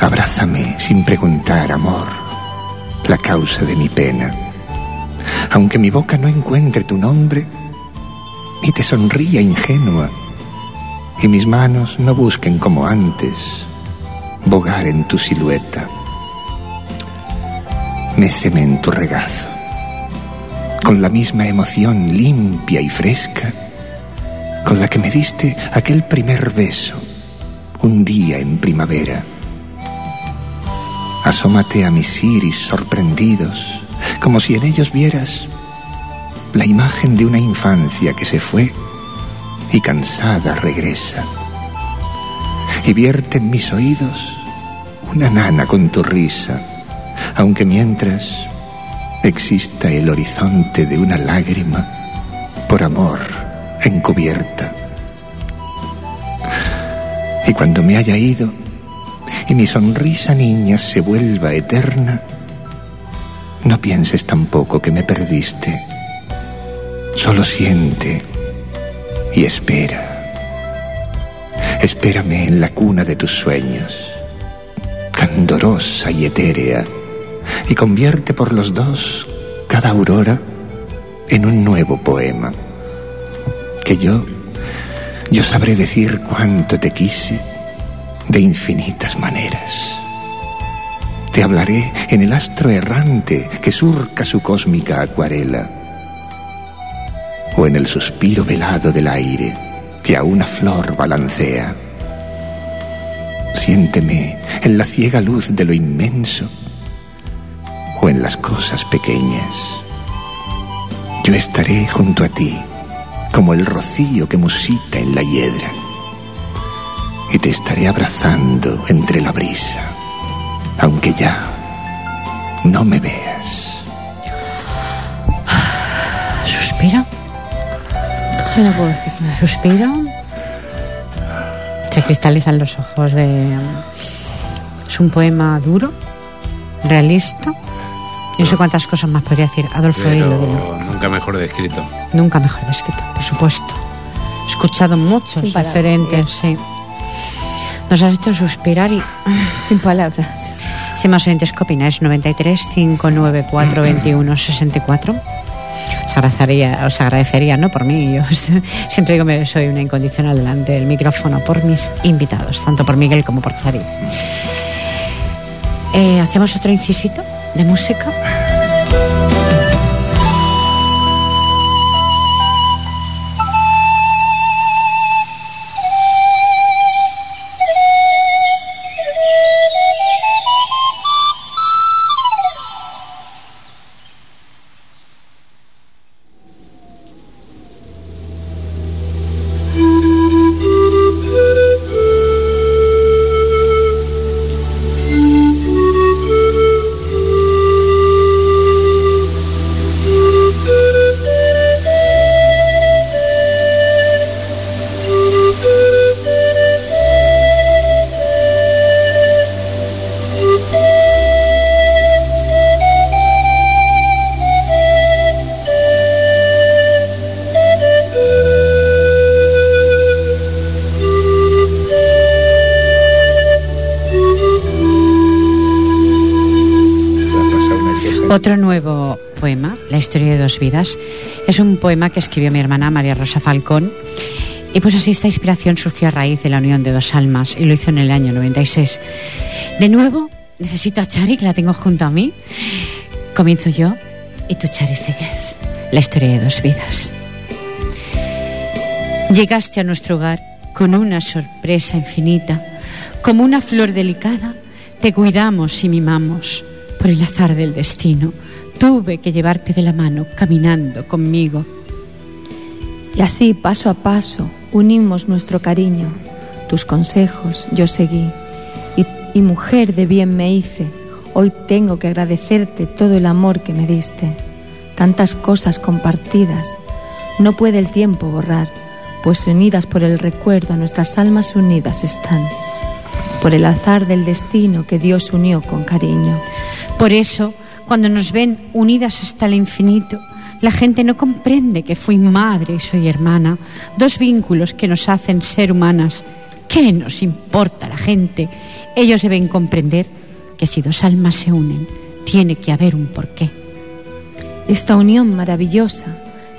[0.00, 2.06] abrázame sin preguntar, amor,
[3.06, 4.34] la causa de mi pena.
[5.50, 7.46] Aunque mi boca no encuentre tu nombre,
[8.62, 10.08] y te sonría ingenua,
[11.22, 13.66] y mis manos no busquen como antes
[14.46, 15.90] bogar en tu silueta.
[18.16, 19.48] Méceme en tu regazo,
[20.84, 23.52] con la misma emoción limpia y fresca
[24.66, 26.96] con la que me diste aquel primer beso,
[27.82, 29.22] un día en primavera.
[31.22, 33.64] Asómate a mis iris sorprendidos,
[34.20, 35.46] como si en ellos vieras
[36.52, 38.72] la imagen de una infancia que se fue
[39.70, 41.22] y cansada regresa.
[42.84, 44.36] Y vierte en mis oídos
[45.14, 46.60] una nana con tu risa,
[47.34, 48.32] aunque mientras
[49.22, 51.86] exista el horizonte de una lágrima
[52.68, 53.18] por amor
[53.82, 54.72] encubierta.
[57.46, 58.52] Y cuando me haya ido
[59.48, 62.22] y mi sonrisa niña se vuelva eterna,
[63.64, 65.80] no pienses tampoco que me perdiste.
[67.16, 68.22] Solo siente
[69.34, 70.12] y espera.
[71.80, 74.10] Espérame en la cuna de tus sueños,
[75.12, 76.84] candorosa y etérea,
[77.68, 79.26] y convierte por los dos
[79.68, 80.40] cada aurora
[81.28, 82.52] en un nuevo poema.
[83.84, 84.24] Que yo,
[85.30, 87.40] yo sabré decir cuánto te quise
[88.28, 90.00] de infinitas maneras.
[91.32, 95.70] Te hablaré en el astro errante que surca su cósmica acuarela,
[97.56, 99.56] o en el suspiro velado del aire
[100.02, 101.74] que a una flor balancea.
[103.54, 106.48] Siénteme en la ciega luz de lo inmenso
[108.16, 109.54] en las cosas pequeñas.
[111.22, 112.58] Yo estaré junto a ti
[113.30, 115.70] como el rocío que musita en la hiedra
[117.30, 119.80] y te estaré abrazando entre la brisa,
[120.78, 121.50] aunque ya
[122.64, 123.84] no me veas.
[126.44, 127.04] Suspiro.
[128.56, 129.38] Yo no puedo decir nada.
[129.38, 129.92] Suspiro.
[131.90, 133.58] Se cristalizan los ojos de...
[134.88, 135.92] Es un poema duro,
[136.84, 137.52] realista.
[138.38, 140.38] Y no sé cuántas cosas más podría decir Adolfo Hilo.
[140.38, 141.82] Pero nunca mejor descrito.
[142.12, 143.74] Nunca mejor descrito, por supuesto.
[144.44, 146.56] He escuchado muchos Sin palabras, referentes, sí.
[147.88, 149.02] Nos has hecho suspirar y
[149.68, 150.28] Sin palabras.
[150.96, 152.00] Si más oyentes, ¿qué opináis?
[152.00, 155.14] 93 594 21 64.
[155.14, 158.22] Os agradecería, os agradecería, no por mí, yo
[158.88, 163.24] siempre digo que soy una incondicional delante del micrófono por mis invitados, tanto por Miguel
[163.24, 163.80] como por Chari.
[165.92, 167.22] Eh, ¿Hacemos otro incisito
[167.56, 168.35] de música?
[230.06, 230.96] Historia de dos vidas,
[231.48, 233.92] es un poema que escribió mi hermana María Rosa Falcón.
[234.72, 237.64] Y pues así esta inspiración surgió a raíz de la unión de dos almas y
[237.64, 239.00] lo hizo en el año 96.
[239.80, 242.32] De nuevo, necesito a Chari, que la tengo junto a mí.
[243.34, 243.94] Comienzo yo
[244.48, 245.56] y tú, Chari, sigues.
[245.90, 247.12] La historia de dos vidas.
[249.32, 250.40] Llegaste a nuestro hogar
[250.72, 252.64] con una sorpresa infinita.
[253.22, 254.54] Como una flor delicada,
[255.00, 256.64] te cuidamos y mimamos.
[256.98, 258.32] Por el azar del destino,
[258.78, 261.64] tuve que llevarte de la mano caminando conmigo.
[263.14, 266.12] Y así, paso a paso, unimos nuestro cariño.
[266.68, 268.30] Tus consejos yo seguí.
[268.96, 270.86] Y, y mujer de bien me hice.
[271.34, 274.36] Hoy tengo que agradecerte todo el amor que me diste.
[274.94, 276.78] Tantas cosas compartidas.
[277.38, 278.68] No puede el tiempo borrar,
[279.22, 282.46] pues unidas por el recuerdo nuestras almas unidas están.
[283.42, 286.40] Por el azar del destino que Dios unió con cariño.
[286.98, 287.52] Por eso,
[287.86, 290.20] cuando nos ven unidas hasta el infinito,
[290.60, 293.58] la gente no comprende que fui madre y soy hermana,
[293.98, 296.24] dos vínculos que nos hacen ser humanas.
[296.68, 298.48] ¿Qué nos importa la gente?
[298.96, 300.06] Ellos deben comprender
[300.56, 301.86] que si dos almas se unen,
[302.24, 303.50] tiene que haber un porqué.
[304.66, 306.06] Esta unión maravillosa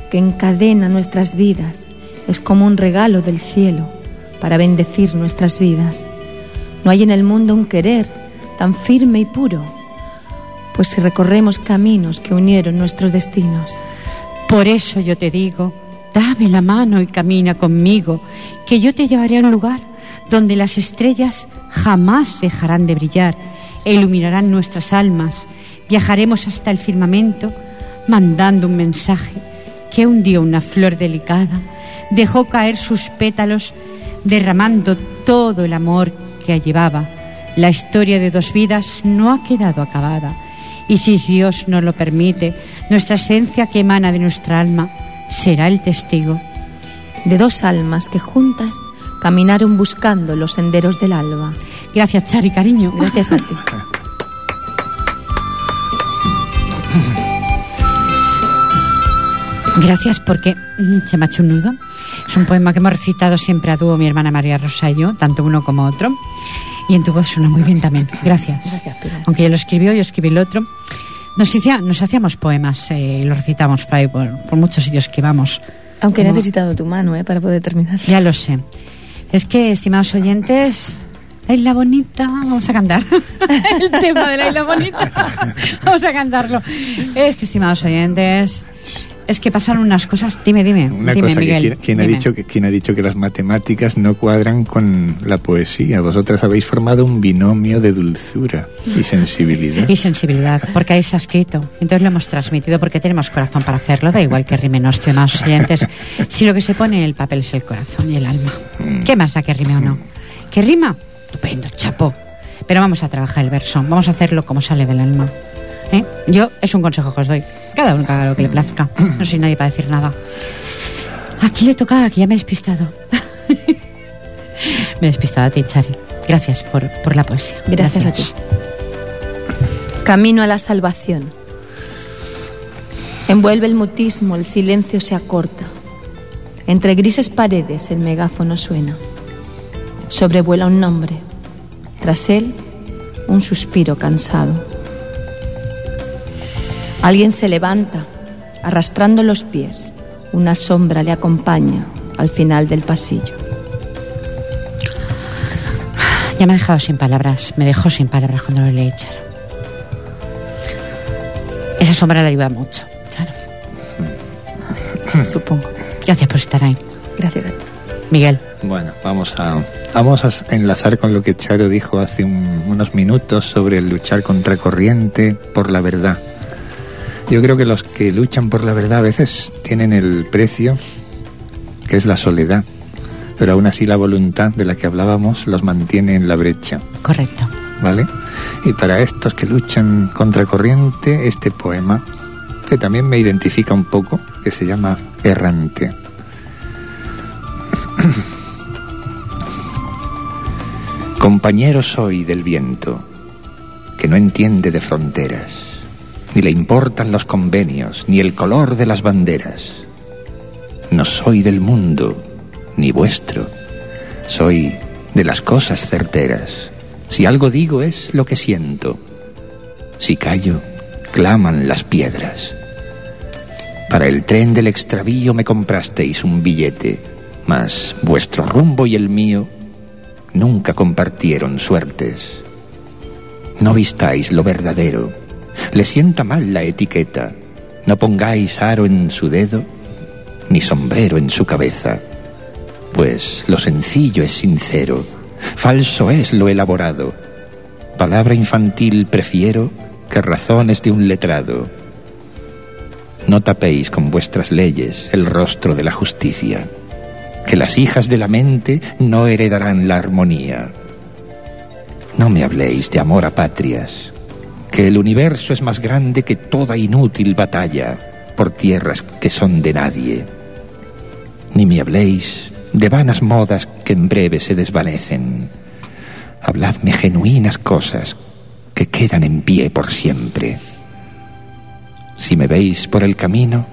[0.10, 1.88] que encadena nuestras vidas
[2.28, 3.90] es como un regalo del cielo
[4.40, 6.02] para bendecir nuestras vidas.
[6.84, 8.08] No hay en el mundo un querer
[8.58, 9.77] tan firme y puro,
[10.78, 13.76] pues si recorremos caminos que unieron nuestros destinos.
[14.48, 15.74] Por eso yo te digo
[16.18, 18.22] Dame la mano y camina conmigo,
[18.66, 19.80] que yo te llevaré a un lugar
[20.32, 23.38] donde las estrellas jamás dejarán de brillar
[23.86, 25.46] e iluminarán nuestras almas.
[25.88, 27.54] Viajaremos hasta el firmamento
[28.08, 29.34] mandando un mensaje
[29.94, 31.62] que un día una flor delicada
[32.10, 33.76] dejó caer sus pétalos
[34.24, 36.12] derramando todo el amor
[36.44, 37.08] que llevaba.
[37.56, 40.36] La historia de dos vidas no ha quedado acabada
[40.88, 42.54] y si Dios nos lo permite,
[42.90, 44.90] nuestra esencia que emana de nuestra alma
[45.30, 46.40] será el testigo.
[47.26, 48.74] De dos almas que juntas
[49.22, 51.54] caminaron buscando los senderos del alba.
[51.94, 52.92] Gracias, Chari, cariño.
[52.92, 53.56] Gracias a ti.
[59.82, 61.74] Gracias porque mm, se me ha hecho un nudo.
[62.28, 65.14] Es un poema que hemos recitado siempre a dúo mi hermana María Rosa y yo,
[65.14, 66.10] tanto uno como otro.
[66.90, 68.08] Y en tu voz suena muy bien también.
[68.24, 68.60] Gracias.
[68.64, 69.22] Gracias, Pilar.
[69.26, 70.66] Aunque ella lo escribió, yo escribí el otro.
[71.38, 75.08] Nos, hacía- nos hacíamos poemas eh, y los recitamos por ahí, por, por muchos sitios
[75.10, 75.62] que vamos.
[76.02, 77.24] Aunque he necesitado tu mano ¿eh?
[77.24, 78.00] para poder terminar.
[78.08, 78.60] Ya lo sé.
[79.32, 80.98] Es que, estimados oyentes,
[81.48, 83.04] la isla bonita, vamos a cantar.
[83.82, 85.12] El tema de la isla bonita.
[85.84, 86.62] Vamos a cantarlo.
[87.16, 88.66] Es que, estimados oyentes,
[89.28, 90.40] es que pasaron unas cosas.
[90.44, 90.90] Dime, dime.
[90.90, 92.16] Una dime, cosa, que Miguel, ¿quién, quién ha dime.
[92.16, 96.02] dicho que, quién ha dicho que las matemáticas no cuadran con la poesía?
[96.02, 99.88] Vosotras habéis formado un binomio de dulzura y sensibilidad.
[99.88, 101.62] Y sensibilidad, porque ahí se ha escrito.
[101.82, 104.12] Entonces lo hemos transmitido porque tenemos corazón para hacerlo.
[104.12, 105.86] Da igual que rime no, estimados oyentes.
[106.28, 108.54] Si lo que se pone en el papel es el corazón y el alma.
[109.06, 109.98] ¿Qué más da que rime o no?
[110.52, 110.96] ¿Que rima?
[111.26, 112.14] Estupendo, chapo.
[112.66, 113.84] Pero vamos a trabajar el verso.
[113.88, 115.28] Vamos a hacerlo como sale del alma.
[115.92, 116.04] ¿Eh?
[116.28, 117.44] Yo, es un consejo que os doy.
[117.76, 118.90] Cada uno que haga lo que le plazca.
[119.18, 120.14] No soy nadie para decir nada.
[121.42, 122.88] Aquí le toca, que ya me he despistado.
[125.02, 125.96] me he despistado a ti, Chari.
[126.28, 127.58] Gracias por, por la poesía.
[127.68, 128.24] Gracias a ti.
[130.04, 131.32] Camino a la salvación.
[133.28, 135.66] Envuelve el mutismo, el silencio se acorta.
[136.66, 138.98] Entre grises paredes el megáfono suena.
[140.10, 141.18] Sobrevuela un nombre.
[142.00, 142.54] Tras él,
[143.28, 144.77] un suspiro cansado.
[147.02, 148.06] Alguien se levanta,
[148.64, 149.94] arrastrando los pies.
[150.34, 151.86] Una sombra le acompaña
[152.18, 153.36] al final del pasillo.
[156.40, 159.28] Ya me ha dejado sin palabras, me dejó sin palabras cuando lo leí, Charo.
[161.80, 163.32] Esa sombra le ayuda mucho, Charo.
[165.26, 165.64] Supongo.
[166.06, 166.78] Gracias por estar ahí.
[167.18, 167.46] Gracias.
[168.12, 169.58] Miguel, Bueno, vamos a,
[169.94, 174.24] vamos a enlazar con lo que Charo dijo hace un- unos minutos sobre el luchar
[174.24, 176.18] contra corriente por la verdad.
[177.30, 180.78] Yo creo que los que luchan por la verdad a veces tienen el precio
[181.88, 182.64] que es la soledad,
[183.38, 186.82] pero aún así la voluntad de la que hablábamos los mantiene en la brecha.
[187.02, 187.48] correcto.
[187.82, 188.06] ¿vale?
[188.66, 192.04] Y para estos que luchan contra corriente, este poema,
[192.68, 195.96] que también me identifica un poco, que se llama Errante.
[201.20, 203.02] Compañero soy del viento,
[203.98, 205.67] que no entiende de fronteras,
[206.38, 209.72] ni le importan los convenios, ni el color de las banderas.
[210.92, 212.22] No soy del mundo,
[212.76, 213.50] ni vuestro,
[214.28, 214.76] soy
[215.16, 216.70] de las cosas certeras.
[217.08, 219.00] Si algo digo es lo que siento.
[219.98, 220.62] Si callo,
[221.12, 222.54] claman las piedras.
[223.90, 227.02] Para el tren del extravío me comprasteis un billete,
[227.48, 229.50] mas vuestro rumbo y el mío
[230.34, 232.44] nunca compartieron suertes.
[233.60, 235.27] No vistáis lo verdadero.
[235.74, 237.34] Le sienta mal la etiqueta.
[237.86, 239.64] No pongáis aro en su dedo,
[240.50, 242.00] ni sombrero en su cabeza.
[242.94, 245.04] Pues lo sencillo es sincero,
[245.56, 247.14] falso es lo elaborado.
[247.98, 249.72] Palabra infantil prefiero
[250.10, 251.68] que razones de un letrado.
[253.28, 256.68] No tapéis con vuestras leyes el rostro de la justicia,
[257.46, 260.72] que las hijas de la mente no heredarán la armonía.
[262.18, 264.14] No me habléis de amor a patrias,
[264.78, 267.98] que el universo es más grande que toda inútil batalla
[268.38, 270.24] por tierras que son de nadie.
[271.56, 275.50] Ni me habléis de vanas modas que en breve se desvanecen.
[276.44, 278.18] Habladme genuinas cosas
[278.76, 280.60] que quedan en pie por siempre.
[282.16, 283.66] Si me veis por el camino,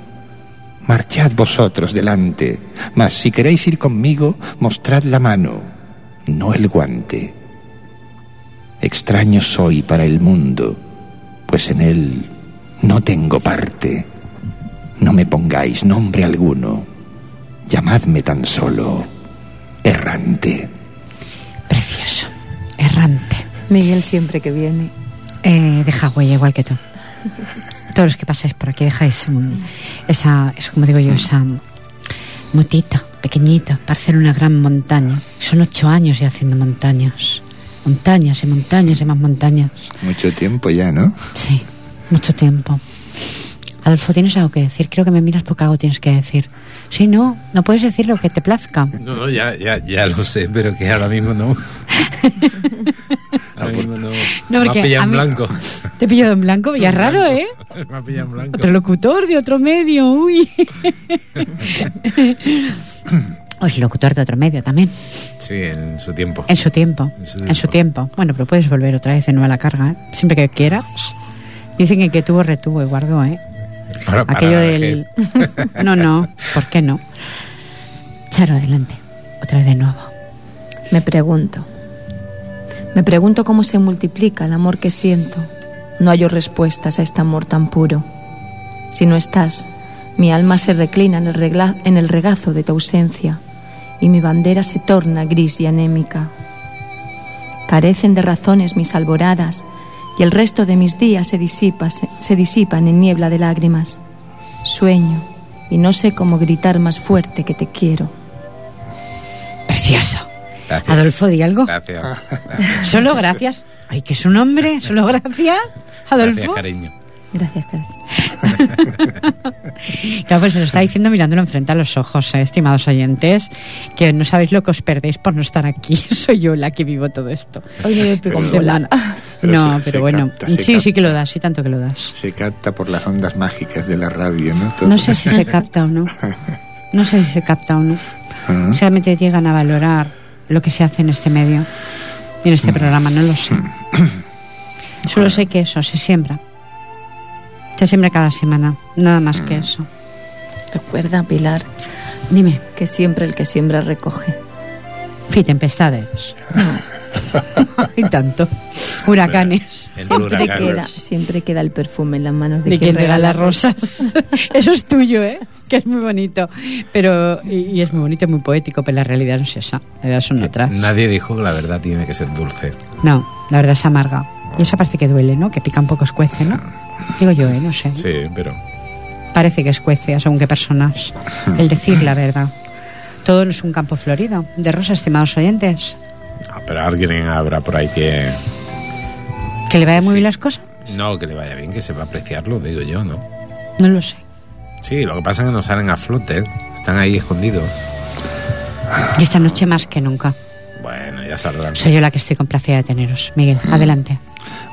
[0.88, 2.58] marchad vosotros delante,
[2.94, 5.60] mas si queréis ir conmigo, mostrad la mano,
[6.26, 7.34] no el guante.
[8.80, 10.78] Extraño soy para el mundo,
[11.54, 12.24] pues en él
[12.82, 14.04] no tengo parte.
[14.98, 16.84] No me pongáis nombre alguno,
[17.68, 19.04] llamadme tan solo
[19.84, 20.68] errante.
[21.68, 22.26] Precioso.
[22.76, 23.36] Errante.
[23.70, 24.90] Miguel siempre que viene.
[25.44, 26.74] Eh, deja huella igual que tú.
[27.94, 29.52] Todos los que pasáis por aquí dejáis mm,
[30.08, 31.40] esa, eso como digo yo, esa,
[32.52, 35.16] Mutita, pequeñita, para hacer una gran montaña.
[35.38, 37.43] Son ocho años ya haciendo montañas.
[37.84, 39.70] Montañas y montañas y más montañas.
[40.02, 41.12] Mucho tiempo ya, ¿no?
[41.34, 41.62] Sí,
[42.10, 42.80] mucho tiempo.
[43.84, 44.88] Adolfo, ¿tienes algo que decir?
[44.88, 46.48] Creo que me miras porque algo tienes que decir.
[46.88, 48.86] Sí, no, no puedes decir lo que te plazca.
[48.86, 51.54] No, no, ya, ya, ya lo sé, pero que ahora mismo no.
[53.56, 54.08] ahora mismo no.
[54.48, 55.48] No, me porque has pillado en mí- blanco.
[55.98, 57.46] Te he pillado en blanco, ya es raro, ¿eh?
[57.90, 58.56] me has pillado en blanco.
[58.56, 60.48] Otro locutor de otro medio, uy.
[63.64, 64.90] O es locutor de otro medio también,
[65.38, 66.44] Sí, en su tiempo.
[66.48, 67.10] en su tiempo.
[67.18, 68.10] En su En su tiempo.
[68.14, 69.96] Bueno, pero puedes volver otra vez de nuevo a la carga, ¿eh?
[70.12, 70.84] Siempre que quieras.
[71.78, 73.40] Dicen que el que tuvo, retuvo y guardó, ¿eh?
[74.04, 75.06] Para- para Aquello del...
[75.82, 77.00] No, no, ¿por qué no?
[78.30, 78.94] Charo, adelante.
[79.42, 79.96] Otra vez de nuevo.
[80.92, 81.64] Me pregunto.
[82.94, 85.38] Me pregunto cómo se multiplica el amor que siento.
[86.00, 88.04] No hallo respuestas a este amor tan puro.
[88.92, 89.70] Si no estás,
[90.18, 93.38] mi alma se reclina en el, regla- en el regazo de tu ausencia
[94.00, 96.28] y mi bandera se torna gris y anémica.
[97.68, 99.64] Carecen de razones mis alboradas
[100.18, 103.98] y el resto de mis días se, disipa, se, se disipan en niebla de lágrimas.
[104.64, 105.22] Sueño
[105.70, 108.10] y no sé cómo gritar más fuerte que te quiero.
[109.66, 110.18] Precioso.
[110.68, 110.90] Gracias.
[110.90, 111.66] Adolfo, di algo.
[111.66, 112.04] Gracias.
[112.84, 113.64] Solo gracias.
[113.88, 114.80] Ay, que es un hombre.
[114.80, 115.58] Solo gracias.
[116.10, 116.34] Adolfo.
[116.34, 116.92] Gracias, cariño.
[117.32, 119.13] Gracias, Pedro.
[120.26, 123.50] Claro, pues se lo está diciendo mirándolo enfrente a los ojos, eh, estimados oyentes,
[123.96, 125.96] que no sabéis lo que os perdéis por no estar aquí.
[126.10, 127.62] Soy yo la que vivo todo esto.
[129.40, 131.68] Pero no, se- pero se bueno, capta, sí, sí que lo das, sí, tanto que
[131.68, 131.98] lo das.
[131.98, 134.72] Se capta por las ondas mágicas de la radio, ¿no?
[134.78, 134.88] Todo.
[134.88, 136.04] No sé si se capta o no.
[136.92, 137.96] No sé si se capta o no.
[138.48, 140.06] Ah, Solamente llegan a valorar
[140.48, 141.64] lo que se hace en este medio
[142.44, 143.52] y en este programa, no lo sé.
[145.08, 146.38] Solo sé que eso se siembra.
[147.76, 149.84] Se siembra cada semana, nada más que eso.
[150.72, 151.62] Recuerda, Pilar,
[152.30, 154.34] Dime, que siempre el que siembra recoge.
[155.30, 156.34] fi, tempestades.
[157.96, 158.48] y tanto.
[159.06, 159.90] Huracanes.
[159.94, 160.58] Siempre huracanes.
[160.58, 163.74] queda, siempre queda el perfume en las manos de, De quien regala rosas.
[164.54, 165.40] Eso es tuyo, ¿eh?
[165.68, 166.48] Que es muy bonito.
[166.92, 169.78] Pero, y, y es muy bonito muy poético, pero la realidad no es esa.
[169.96, 170.70] La realidad son otras.
[170.70, 172.72] Nadie dijo que la verdad tiene que ser dulce.
[173.02, 174.24] No, la verdad es amarga.
[174.58, 175.50] Y eso parece que duele, ¿no?
[175.50, 176.58] Que pica un poco escuece, ¿no?
[177.20, 177.60] Digo yo, ¿eh?
[177.60, 177.94] No sé.
[177.94, 178.54] Sí, pero
[179.32, 181.12] Parece que escuece a según qué personas.
[181.58, 182.48] El decir la verdad.
[183.24, 184.44] Todo no es un campo florido.
[184.56, 185.96] De rosas, estimados oyentes.
[186.52, 188.28] ah, pero alguien habrá por ahí que
[189.70, 190.14] Que le vaya muy Sí.
[190.14, 190.62] bien las cosas.
[190.94, 193.16] no que le vaya bien, que sepa apreciarlo, digo yo, ¿no?
[193.80, 194.16] No lo sé.
[194.82, 196.44] Sí, lo que pasa es que no salen a flote,
[196.74, 197.64] están ahí escondidos.
[199.18, 200.32] Y esta noche más que nunca.
[200.82, 201.74] Bueno, ya saldrán.
[201.74, 203.32] Soy yo la que estoy complacida de teneros.
[203.34, 204.18] Miguel, adelante.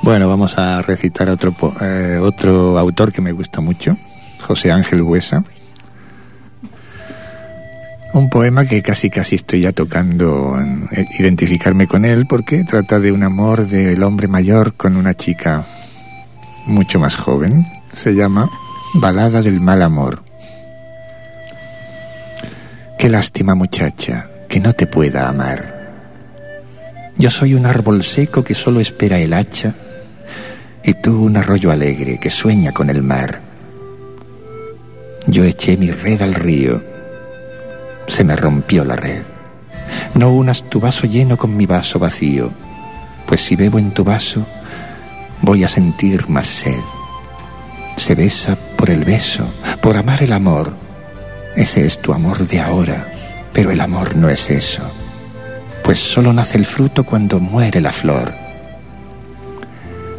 [0.04, 3.96] Bueno, vamos a recitar otro, eh, otro autor que me gusta mucho,
[4.42, 5.44] José Ángel Buesa.
[8.14, 13.00] Un poema que casi casi estoy ya tocando en- eh, identificarme con él porque trata
[13.00, 15.64] de un amor del hombre mayor con una chica
[16.66, 17.66] mucho más joven.
[17.94, 18.50] Se llama
[18.96, 20.24] Balada del mal amor.
[23.00, 25.81] Qué lástima muchacha que no te pueda amar.
[27.18, 29.76] Yo soy un árbol seco que solo espera el hacha
[30.84, 33.42] y tú un arroyo alegre que sueña con el mar.
[35.28, 36.82] Yo eché mi red al río,
[38.08, 39.22] se me rompió la red.
[40.16, 42.52] No unas tu vaso lleno con mi vaso vacío,
[43.28, 44.46] pues si bebo en tu vaso
[45.42, 46.80] voy a sentir más sed.
[47.98, 49.46] Se besa por el beso,
[49.82, 50.74] por amar el amor.
[51.56, 53.12] Ese es tu amor de ahora,
[53.54, 55.01] pero el amor no es eso
[55.84, 58.34] pues solo nace el fruto cuando muere la flor.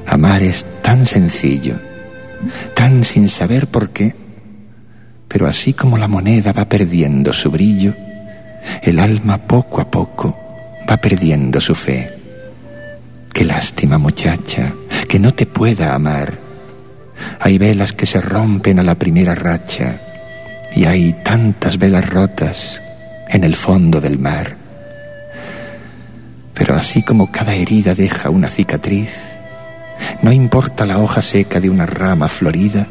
[0.06, 1.76] Amar es tan sencillo,
[2.74, 4.14] tan sin saber por qué,
[5.28, 7.94] pero así como la moneda va perdiendo su brillo,
[8.82, 10.38] el alma poco a poco
[10.88, 12.10] va perdiendo su fe.
[13.32, 14.72] Qué lástima muchacha,
[15.08, 16.38] que no te pueda amar.
[17.40, 19.98] Hay velas que se rompen a la primera racha
[20.74, 22.82] y hay tantas velas rotas
[23.28, 24.61] en el fondo del mar.
[26.62, 29.18] Pero así como cada herida deja una cicatriz,
[30.22, 32.86] no importa la hoja seca de una rama florida,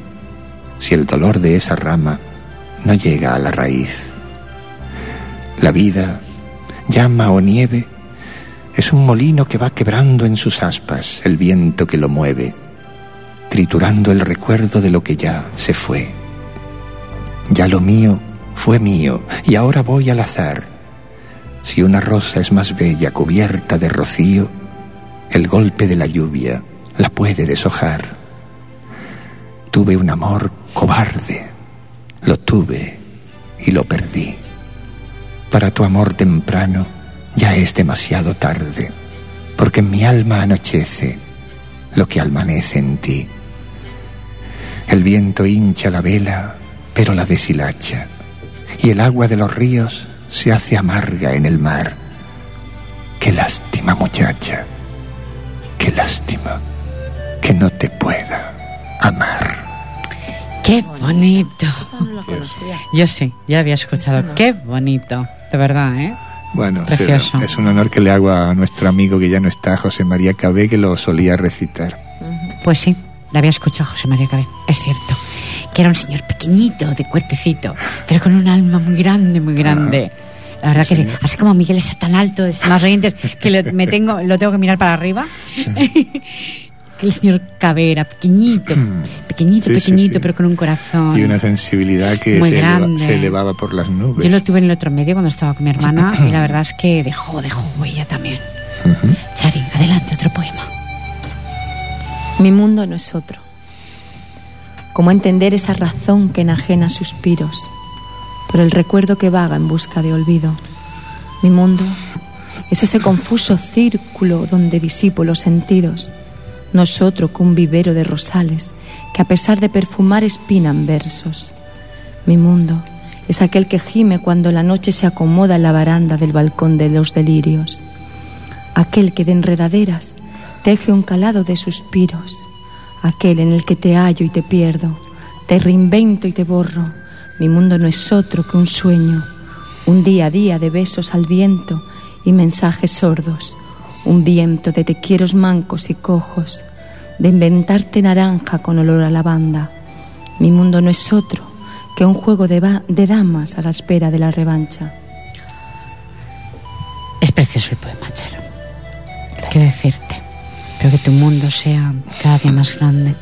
[0.78, 2.20] si el dolor de esa rama
[2.84, 4.08] no llega a la raíz.
[5.62, 6.20] La vida,
[6.90, 7.88] llama o nieve,
[8.76, 12.54] es un molino que va quebrando en sus aspas el viento que lo mueve,
[13.48, 16.10] triturando el recuerdo de lo que ya se fue.
[17.50, 18.20] Ya lo mío
[18.54, 20.71] fue mío y ahora voy al azar.
[21.62, 24.50] Si una rosa es más bella cubierta de rocío,
[25.30, 26.64] el golpe de la lluvia
[26.98, 28.18] la puede deshojar.
[29.70, 31.50] Tuve un amor cobarde,
[32.24, 33.00] lo tuve
[33.60, 34.36] y lo perdí.
[35.50, 36.86] Para tu amor temprano
[37.36, 38.92] ya es demasiado tarde,
[39.56, 41.18] porque en mi alma anochece
[41.96, 43.28] lo que amanece en ti.
[44.88, 46.56] El viento hincha la vela,
[46.94, 48.08] pero la deshilacha,
[48.80, 51.94] y el agua de los ríos se hace amarga en el mar.
[53.20, 54.66] Qué lástima, muchacha,
[55.78, 56.60] qué lástima
[57.42, 58.54] que no te pueda
[59.02, 59.70] amar.
[60.64, 61.68] Qué bonito.
[62.94, 64.34] Yo sí, ya había escuchado.
[64.34, 66.16] Qué bonito, de verdad, ¿eh?
[66.54, 67.38] Bueno, Precioso.
[67.42, 70.34] es un honor que le hago a nuestro amigo que ya no está, José María
[70.34, 72.00] Cabé, que lo solía recitar.
[72.64, 72.96] Pues sí,
[73.32, 75.16] la había escuchado José María Cabé, es cierto.
[75.74, 77.76] Que era un señor pequeñito, de cuerpecito,
[78.08, 80.12] pero con un alma muy grande, muy grande.
[80.62, 81.08] La verdad que sí.
[81.24, 84.52] Así como Miguel es tan alto, es más oyentes, que lo, me tengo, lo tengo
[84.52, 85.26] que mirar para arriba.
[86.98, 88.76] que el señor Cabé era pequeñito,
[89.28, 90.20] pequeñito, Sí, sí, pequeñito, sí.
[90.20, 91.18] pero con un corazón.
[91.18, 94.24] Y una sensibilidad que Muy se, eleva- se elevaba por las nubes.
[94.24, 96.62] Yo lo tuve en el otro medio cuando estaba con mi hermana y la verdad
[96.62, 98.38] es que dejó, dejó huella también.
[98.86, 99.16] Ujú.
[99.36, 100.62] Chari, adelante, otro poema.
[102.42, 103.40] Mi mundo no es otro.
[104.94, 107.56] ¿Cómo entender esa razón que enajena suspiros
[108.50, 110.52] por el recuerdo que vaga en busca de olvido?
[111.44, 111.84] Mi mundo
[112.72, 116.12] es ese confuso círculo donde disipo los sentidos.
[116.74, 118.72] No es otro que un vivero de rosales
[119.14, 121.54] que a pesar de perfumar espinan versos.
[122.26, 122.82] Mi mundo
[123.28, 126.90] es aquel que gime cuando la noche se acomoda en la baranda del balcón de
[126.90, 127.80] los delirios.
[128.74, 130.16] Aquel que de enredaderas
[130.64, 132.48] teje un calado de suspiros.
[133.02, 134.98] Aquel en el que te hallo y te pierdo,
[135.48, 136.86] te reinvento y te borro.
[137.40, 139.24] Mi mundo no es otro que un sueño,
[139.88, 141.82] un día a día de besos al viento
[142.24, 143.56] y mensajes sordos,
[144.06, 146.64] un viento de te quiero mancos y cojos,
[147.18, 149.72] de inventarte naranja con olor a lavanda.
[150.40, 151.44] Mi mundo no es otro
[151.96, 154.94] que un juego de, damas a la espera de la revancha.
[157.20, 158.44] Es precioso el poema, Charo.
[159.52, 160.31] ¿Qué decirte?
[160.82, 163.14] Pero que tu mundo sea cada día más grande.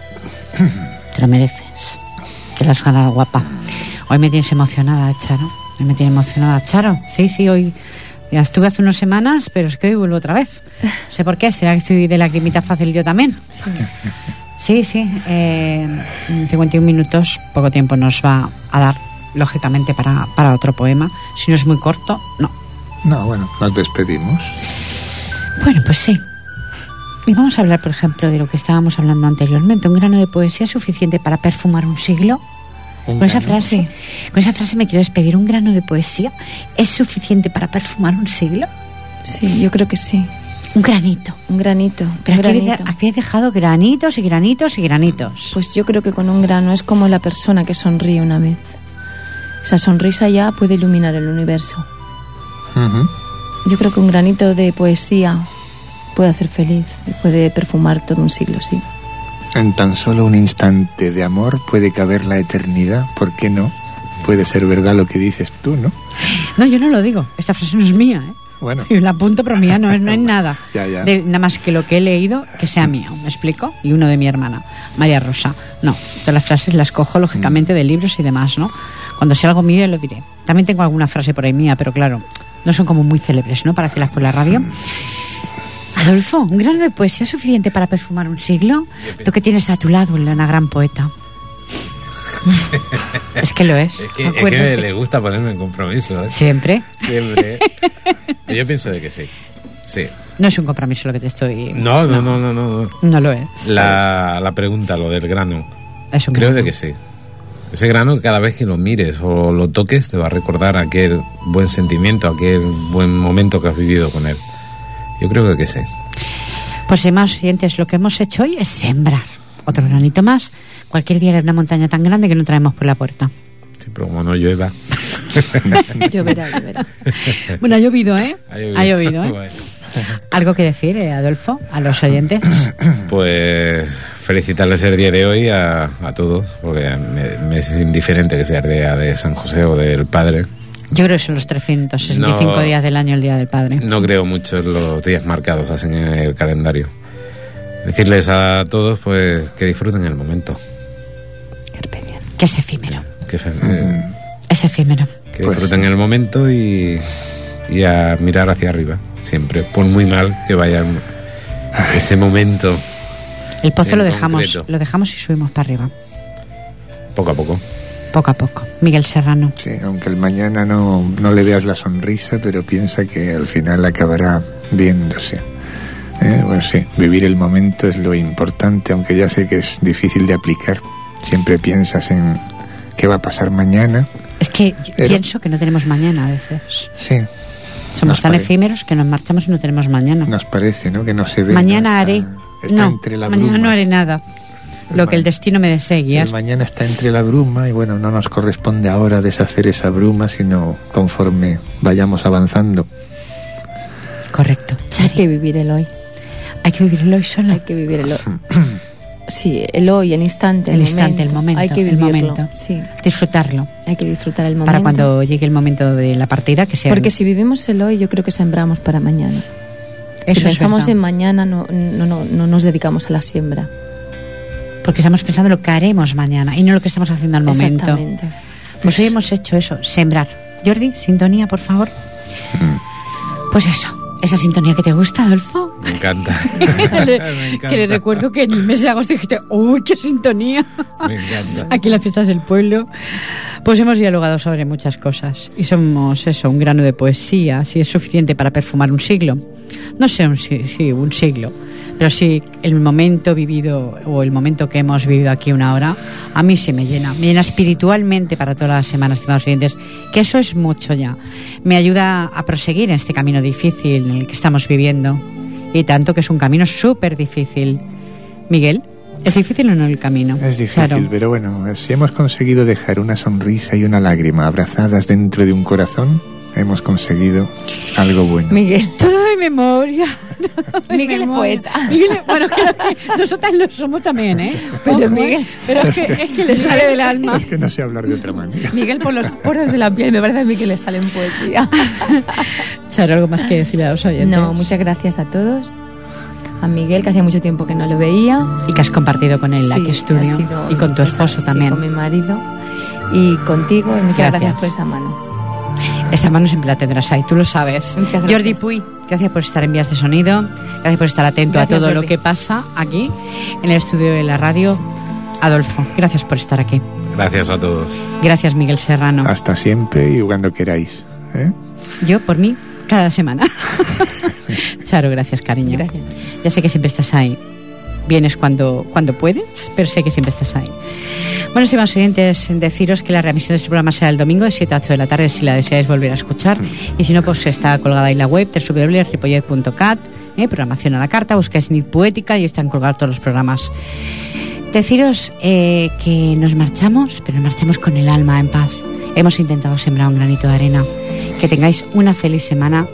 [1.15, 1.99] Te lo mereces.
[2.57, 3.43] Te lo has ganado, guapa.
[4.09, 5.51] Hoy me tienes emocionada, Charo.
[5.79, 6.99] Hoy me tiene emocionada, Charo.
[7.13, 7.73] Sí, sí, hoy
[8.31, 10.63] ya estuve hace unas semanas, pero es que hoy vuelvo otra vez.
[10.83, 11.51] No sé por qué.
[11.51, 13.35] ¿Será que estoy de lagrimita fácil yo también?
[14.57, 15.09] Sí, sí.
[15.27, 15.87] eh,
[16.49, 18.95] 51 minutos, poco tiempo nos va a dar,
[19.35, 21.09] lógicamente, para, para otro poema.
[21.35, 22.49] Si no es muy corto, no.
[23.05, 24.41] No, bueno, nos despedimos.
[25.63, 26.19] Bueno, pues sí.
[27.29, 29.87] Y vamos a hablar, por ejemplo, de lo que estábamos hablando anteriormente.
[29.87, 32.41] Un grano de poesía es suficiente para perfumar un siglo.
[33.05, 33.87] Un Con esa frase,
[34.31, 35.37] con esa frase me quiero despedir.
[35.37, 36.33] Un grano de poesía
[36.75, 38.65] es suficiente para perfumar un siglo.
[39.25, 40.25] Sí, yo creo que sí.
[40.73, 41.35] Un granito.
[41.49, 42.03] Un granito.
[42.23, 42.83] Pero un aquí habéis, granito.
[42.89, 45.51] aquí habéis dejado granitos y granitos y granitos.
[45.53, 48.57] Pues yo creo que con un grano es como la persona que sonríe una vez.
[49.63, 51.77] Esa sonrisa ya puede iluminar el universo.
[52.75, 53.07] Ujú.
[53.67, 55.37] Yo creo que un granito de poesía
[56.19, 58.77] puede hacer feliz y puede perfumar todo un siglo, sí.
[59.55, 63.05] En tan solo un instante de amor puede caber la eternidad.
[63.15, 63.71] ¿Por qué no?
[64.25, 65.89] Puede ser verdad lo que dices tú, ¿no?
[66.57, 67.25] No, yo no lo digo.
[67.37, 68.33] Esta frase no es mía, ¿eh?
[68.59, 70.57] Bueno, Yo la apunto, pero mía no es, no es nada.
[70.73, 71.05] Ya, ya.
[71.05, 73.73] De- nada más que lo que he leído, que sea mío, ¿me explico?
[73.81, 74.61] Y uno de mi hermana,
[74.97, 75.55] María Rosa.
[75.83, 78.67] No, todas las frases las cojo, lógicamente, de libros y demás, ¿no?
[79.19, 80.21] Cuando sea algo mío, ya lo diré.
[80.43, 82.21] También tengo alguna frase por ahí mía, pero claro,
[82.65, 83.73] no son como muy célebres, ¿no?
[83.73, 84.61] Para hacerlas por la radio.
[86.01, 88.87] Adolfo, un grano de poesía es suficiente para perfumar un siglo.
[89.23, 91.09] Tú que tienes a tu lado una gran poeta.
[93.35, 93.99] es que lo es.
[93.99, 94.77] Es que, es que acuérdate.
[94.77, 96.29] le gusta ponerme en compromiso, ¿eh?
[96.31, 96.81] Siempre.
[97.05, 97.59] Siempre.
[98.47, 99.29] Yo pienso de que sí.
[99.85, 100.07] Sí.
[100.37, 101.73] No es un compromiso lo que te estoy.
[101.73, 102.83] No, no, no, no, no.
[102.83, 102.89] no.
[103.01, 103.67] No lo es.
[103.67, 105.67] La, la pregunta, lo del grano.
[106.11, 106.57] Es un Creo grano.
[106.57, 106.93] de que sí.
[107.73, 111.21] Ese grano cada vez que lo mires o lo toques te va a recordar aquel
[111.47, 114.37] buen sentimiento, aquel buen momento que has vivido con él.
[115.21, 115.79] Yo creo que sí.
[116.87, 119.23] Pues, más oyentes, lo que hemos hecho hoy es sembrar
[119.65, 120.51] otro granito más.
[120.87, 123.29] Cualquier día de una montaña tan grande que no traemos por la puerta.
[123.77, 124.69] Sí, pero como no llueva.
[126.11, 126.85] Lloverá, lloverá.
[127.59, 128.35] Bueno, ha llovido, ¿eh?
[128.49, 128.79] Ha llovido.
[128.79, 129.29] Ha llovido, ¿eh?
[129.29, 129.51] Bueno.
[130.31, 132.41] ¿Algo que decir, eh, Adolfo, a los oyentes?
[133.09, 133.89] Pues
[134.21, 138.59] felicitarles el día de hoy a, a todos, porque me, me es indiferente que sea
[138.59, 140.45] el día de San José o del Padre.
[140.91, 142.61] Yo creo que son los 365 No.
[142.61, 143.77] días del año el Día del Padre.
[143.83, 146.87] No creo mucho en los días marcados así en el calendario.
[147.85, 150.55] Decirles a todos pues que disfruten el momento.
[152.37, 153.03] Que es efímero.
[153.27, 154.03] Que, eh,
[154.47, 155.05] Es efímero.
[155.33, 156.99] que Pues- disfruten el momento y,
[157.69, 158.97] y a mirar hacia arriba.
[159.21, 159.63] Siempre.
[159.63, 160.83] Por muy mal que vaya
[161.93, 162.73] ese momento,
[163.61, 164.65] El pozo lo dejamos, concreto.
[164.71, 165.89] lo dejamos y subimos para arriba.
[167.15, 167.59] poco a poco.
[168.13, 168.65] Poco a poco.
[168.81, 169.51] Miguel Serrano.
[169.55, 173.85] Sí, aunque el mañana no, no le veas la sonrisa, pero piensa que al final
[173.85, 174.41] acabará
[174.71, 175.37] viéndose.
[176.21, 180.25] Eh, bueno, sí, vivir el momento es lo importante, aunque ya sé que es difícil
[180.27, 180.81] de aplicar.
[181.23, 182.37] Siempre piensas en
[182.97, 184.07] qué va a pasar mañana.
[184.39, 186.61] Es que yo Pero- pienso que no tenemos mañana a veces.
[186.95, 187.15] Sí,
[187.97, 190.25] Somos tan pare- efímeros que nos marchamos y no tenemos mañana.
[190.25, 191.05] nos parece, ¿no?
[191.05, 191.53] Que no se ve.
[191.53, 191.99] mañana ¿no?
[191.99, 192.23] Está- haré.
[192.63, 193.63] Está no, entre la mañana bruma.
[193.63, 194.21] no haré nada.
[194.91, 196.27] El Lo que el destino me desee guiar.
[196.27, 200.27] El mañana está entre la bruma y bueno, no nos corresponde ahora deshacer esa bruma,
[200.29, 202.87] sino conforme vayamos avanzando.
[204.31, 204.75] Correcto.
[204.79, 205.87] Hay Chari, que vivir el hoy.
[206.63, 207.53] hay que vivirlo hoy sola.
[207.53, 208.17] Hay que vivir el hoy.
[209.29, 210.73] Sí, el hoy, el instante.
[210.73, 212.29] El instante, el momento, Hay que el vivirlo.
[212.33, 212.49] momento.
[212.51, 213.67] Sí, Disfrutarlo.
[213.85, 214.71] hay que disfrutar el momento.
[214.71, 216.91] Para cuando llegue el momento de la partida, que sea.
[216.91, 219.37] Porque si vivimos el hoy, yo creo que sembramos para mañana.
[220.25, 223.69] Eso si pensamos en mañana, no, no, no, no nos dedicamos a la siembra.
[224.89, 227.43] Porque estamos pensando en lo que haremos mañana y no lo que estamos haciendo al
[227.43, 227.83] momento.
[227.83, 228.23] Exactamente.
[228.81, 230.27] Pues hoy hemos hecho eso, sembrar.
[230.65, 231.87] Jordi, sintonía, por favor.
[233.51, 233.87] Pues eso,
[234.23, 235.75] esa sintonía que te gusta, Adolfo.
[235.83, 236.35] Me encanta.
[236.59, 237.69] que, le, Me encanta.
[237.69, 240.65] que le recuerdo que en el mes de agosto dijiste, ¡uy, qué sintonía!
[241.07, 241.67] Me encanta.
[241.69, 242.87] Aquí en las fiestas del pueblo.
[243.63, 247.87] Pues hemos dialogado sobre muchas cosas y somos eso, un grano de poesía, si es
[247.91, 249.37] suficiente para perfumar un siglo.
[249.99, 251.51] No sé un, si- sí, un siglo,
[251.99, 255.97] pero sí el momento vivido o el momento que hemos vivido aquí una hora,
[256.33, 257.13] a mí sí me llena.
[257.15, 259.77] Me llena espiritualmente para todas las semanas, estimados oyentes,
[260.13, 261.17] que eso es mucho ya.
[261.65, 265.19] Me ayuda a proseguir en este camino difícil en el que estamos viviendo
[265.73, 267.81] y tanto que es un camino súper difícil.
[268.47, 268.81] Miguel,
[269.25, 270.37] ¿es difícil o no el camino?
[270.37, 271.05] Es difícil, Charo.
[271.09, 275.65] pero bueno, si hemos conseguido dejar una sonrisa y una lágrima abrazadas dentro de un
[275.65, 276.21] corazón,
[276.55, 277.47] hemos conseguido
[277.97, 278.49] algo bueno.
[278.51, 278.89] Miguel.
[278.97, 280.05] Todo de memoria.
[280.39, 281.61] Todo de Miguel es memoria.
[281.61, 281.87] poeta.
[281.89, 284.53] Miguel es- bueno, que nosotras lo somos también, ¿eh?
[284.83, 285.09] Pero Ojo, ¿eh?
[285.09, 287.35] Miguel- Pero es que, es que le sale del alma.
[287.37, 288.69] Es que no sé hablar de otra manera.
[288.73, 291.09] Miguel por los poros de la piel, me parece a mí que le sale en
[291.09, 291.69] poesía.
[292.89, 294.29] Charo, ¿algo más que decirle a los oyentes?
[294.37, 295.75] No, muchas gracias a todos.
[296.61, 298.45] A Miguel, que hacía mucho tiempo que no lo veía.
[298.67, 300.37] Y que has compartido con él Sí, aquí estudio.
[300.69, 301.69] Y con tu esposo sí, también.
[301.69, 302.37] con mi marido.
[303.13, 304.41] Y contigo, y muchas Gracias.
[304.41, 305.28] gracias, por esa mano.
[306.11, 307.95] Esa mano siempre la tendrás ahí, tú lo sabes.
[307.97, 308.31] Muchas gracias.
[308.31, 310.41] Jordi Puy, gracias por estar en Vías de Sonido.
[310.81, 313.11] Gracias por estar atento Gracias, a todo lo que pasa aquí
[313.61, 314.79] en el estudio de la radio.
[315.41, 316.81] Adolfo, gracias por estar aquí.
[317.15, 317.95] Gracias a todos.
[318.23, 319.23] Gracias, Miguel Serrano.
[319.27, 321.03] Hasta siempre y cuando queráis.
[321.35, 321.51] ¿eh?
[322.07, 322.55] Yo, por mí,
[322.87, 323.43] cada semana.
[324.83, 325.77] Charo, gracias, cariño.
[325.77, 326.03] Gracias.
[326.43, 327.37] Ya sé que siempre estás ahí.
[328.09, 330.69] Vienes cuando, cuando puedes, pero sé que siempre estás ahí.
[331.53, 334.73] Bueno, estimados oyentes, deciros que la remisión de este programa será el domingo de 7
[334.73, 336.59] a 8 de la tarde si la deseáis volver a escuchar.
[336.97, 339.99] Y si no, pues está colgada en la web www.ripollet.cat,
[340.37, 343.71] eh, programación a la carta, buscáis NIT Poética y están colgados todos los programas.
[344.73, 348.71] Deciros eh, que nos marchamos, pero nos marchamos con el alma en paz.
[349.15, 350.83] Hemos intentado sembrar un granito de arena.
[351.39, 352.87] Que tengáis una feliz semana.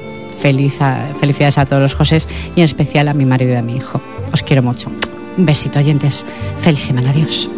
[0.46, 0.78] Feliz
[1.20, 4.00] felicidades a todos los Josés y en especial a mi marido y a mi hijo.
[4.32, 4.92] Os quiero mucho.
[5.40, 6.24] Un besito, oyentes.
[6.62, 7.10] Feliz semana.
[7.10, 7.50] Adiós.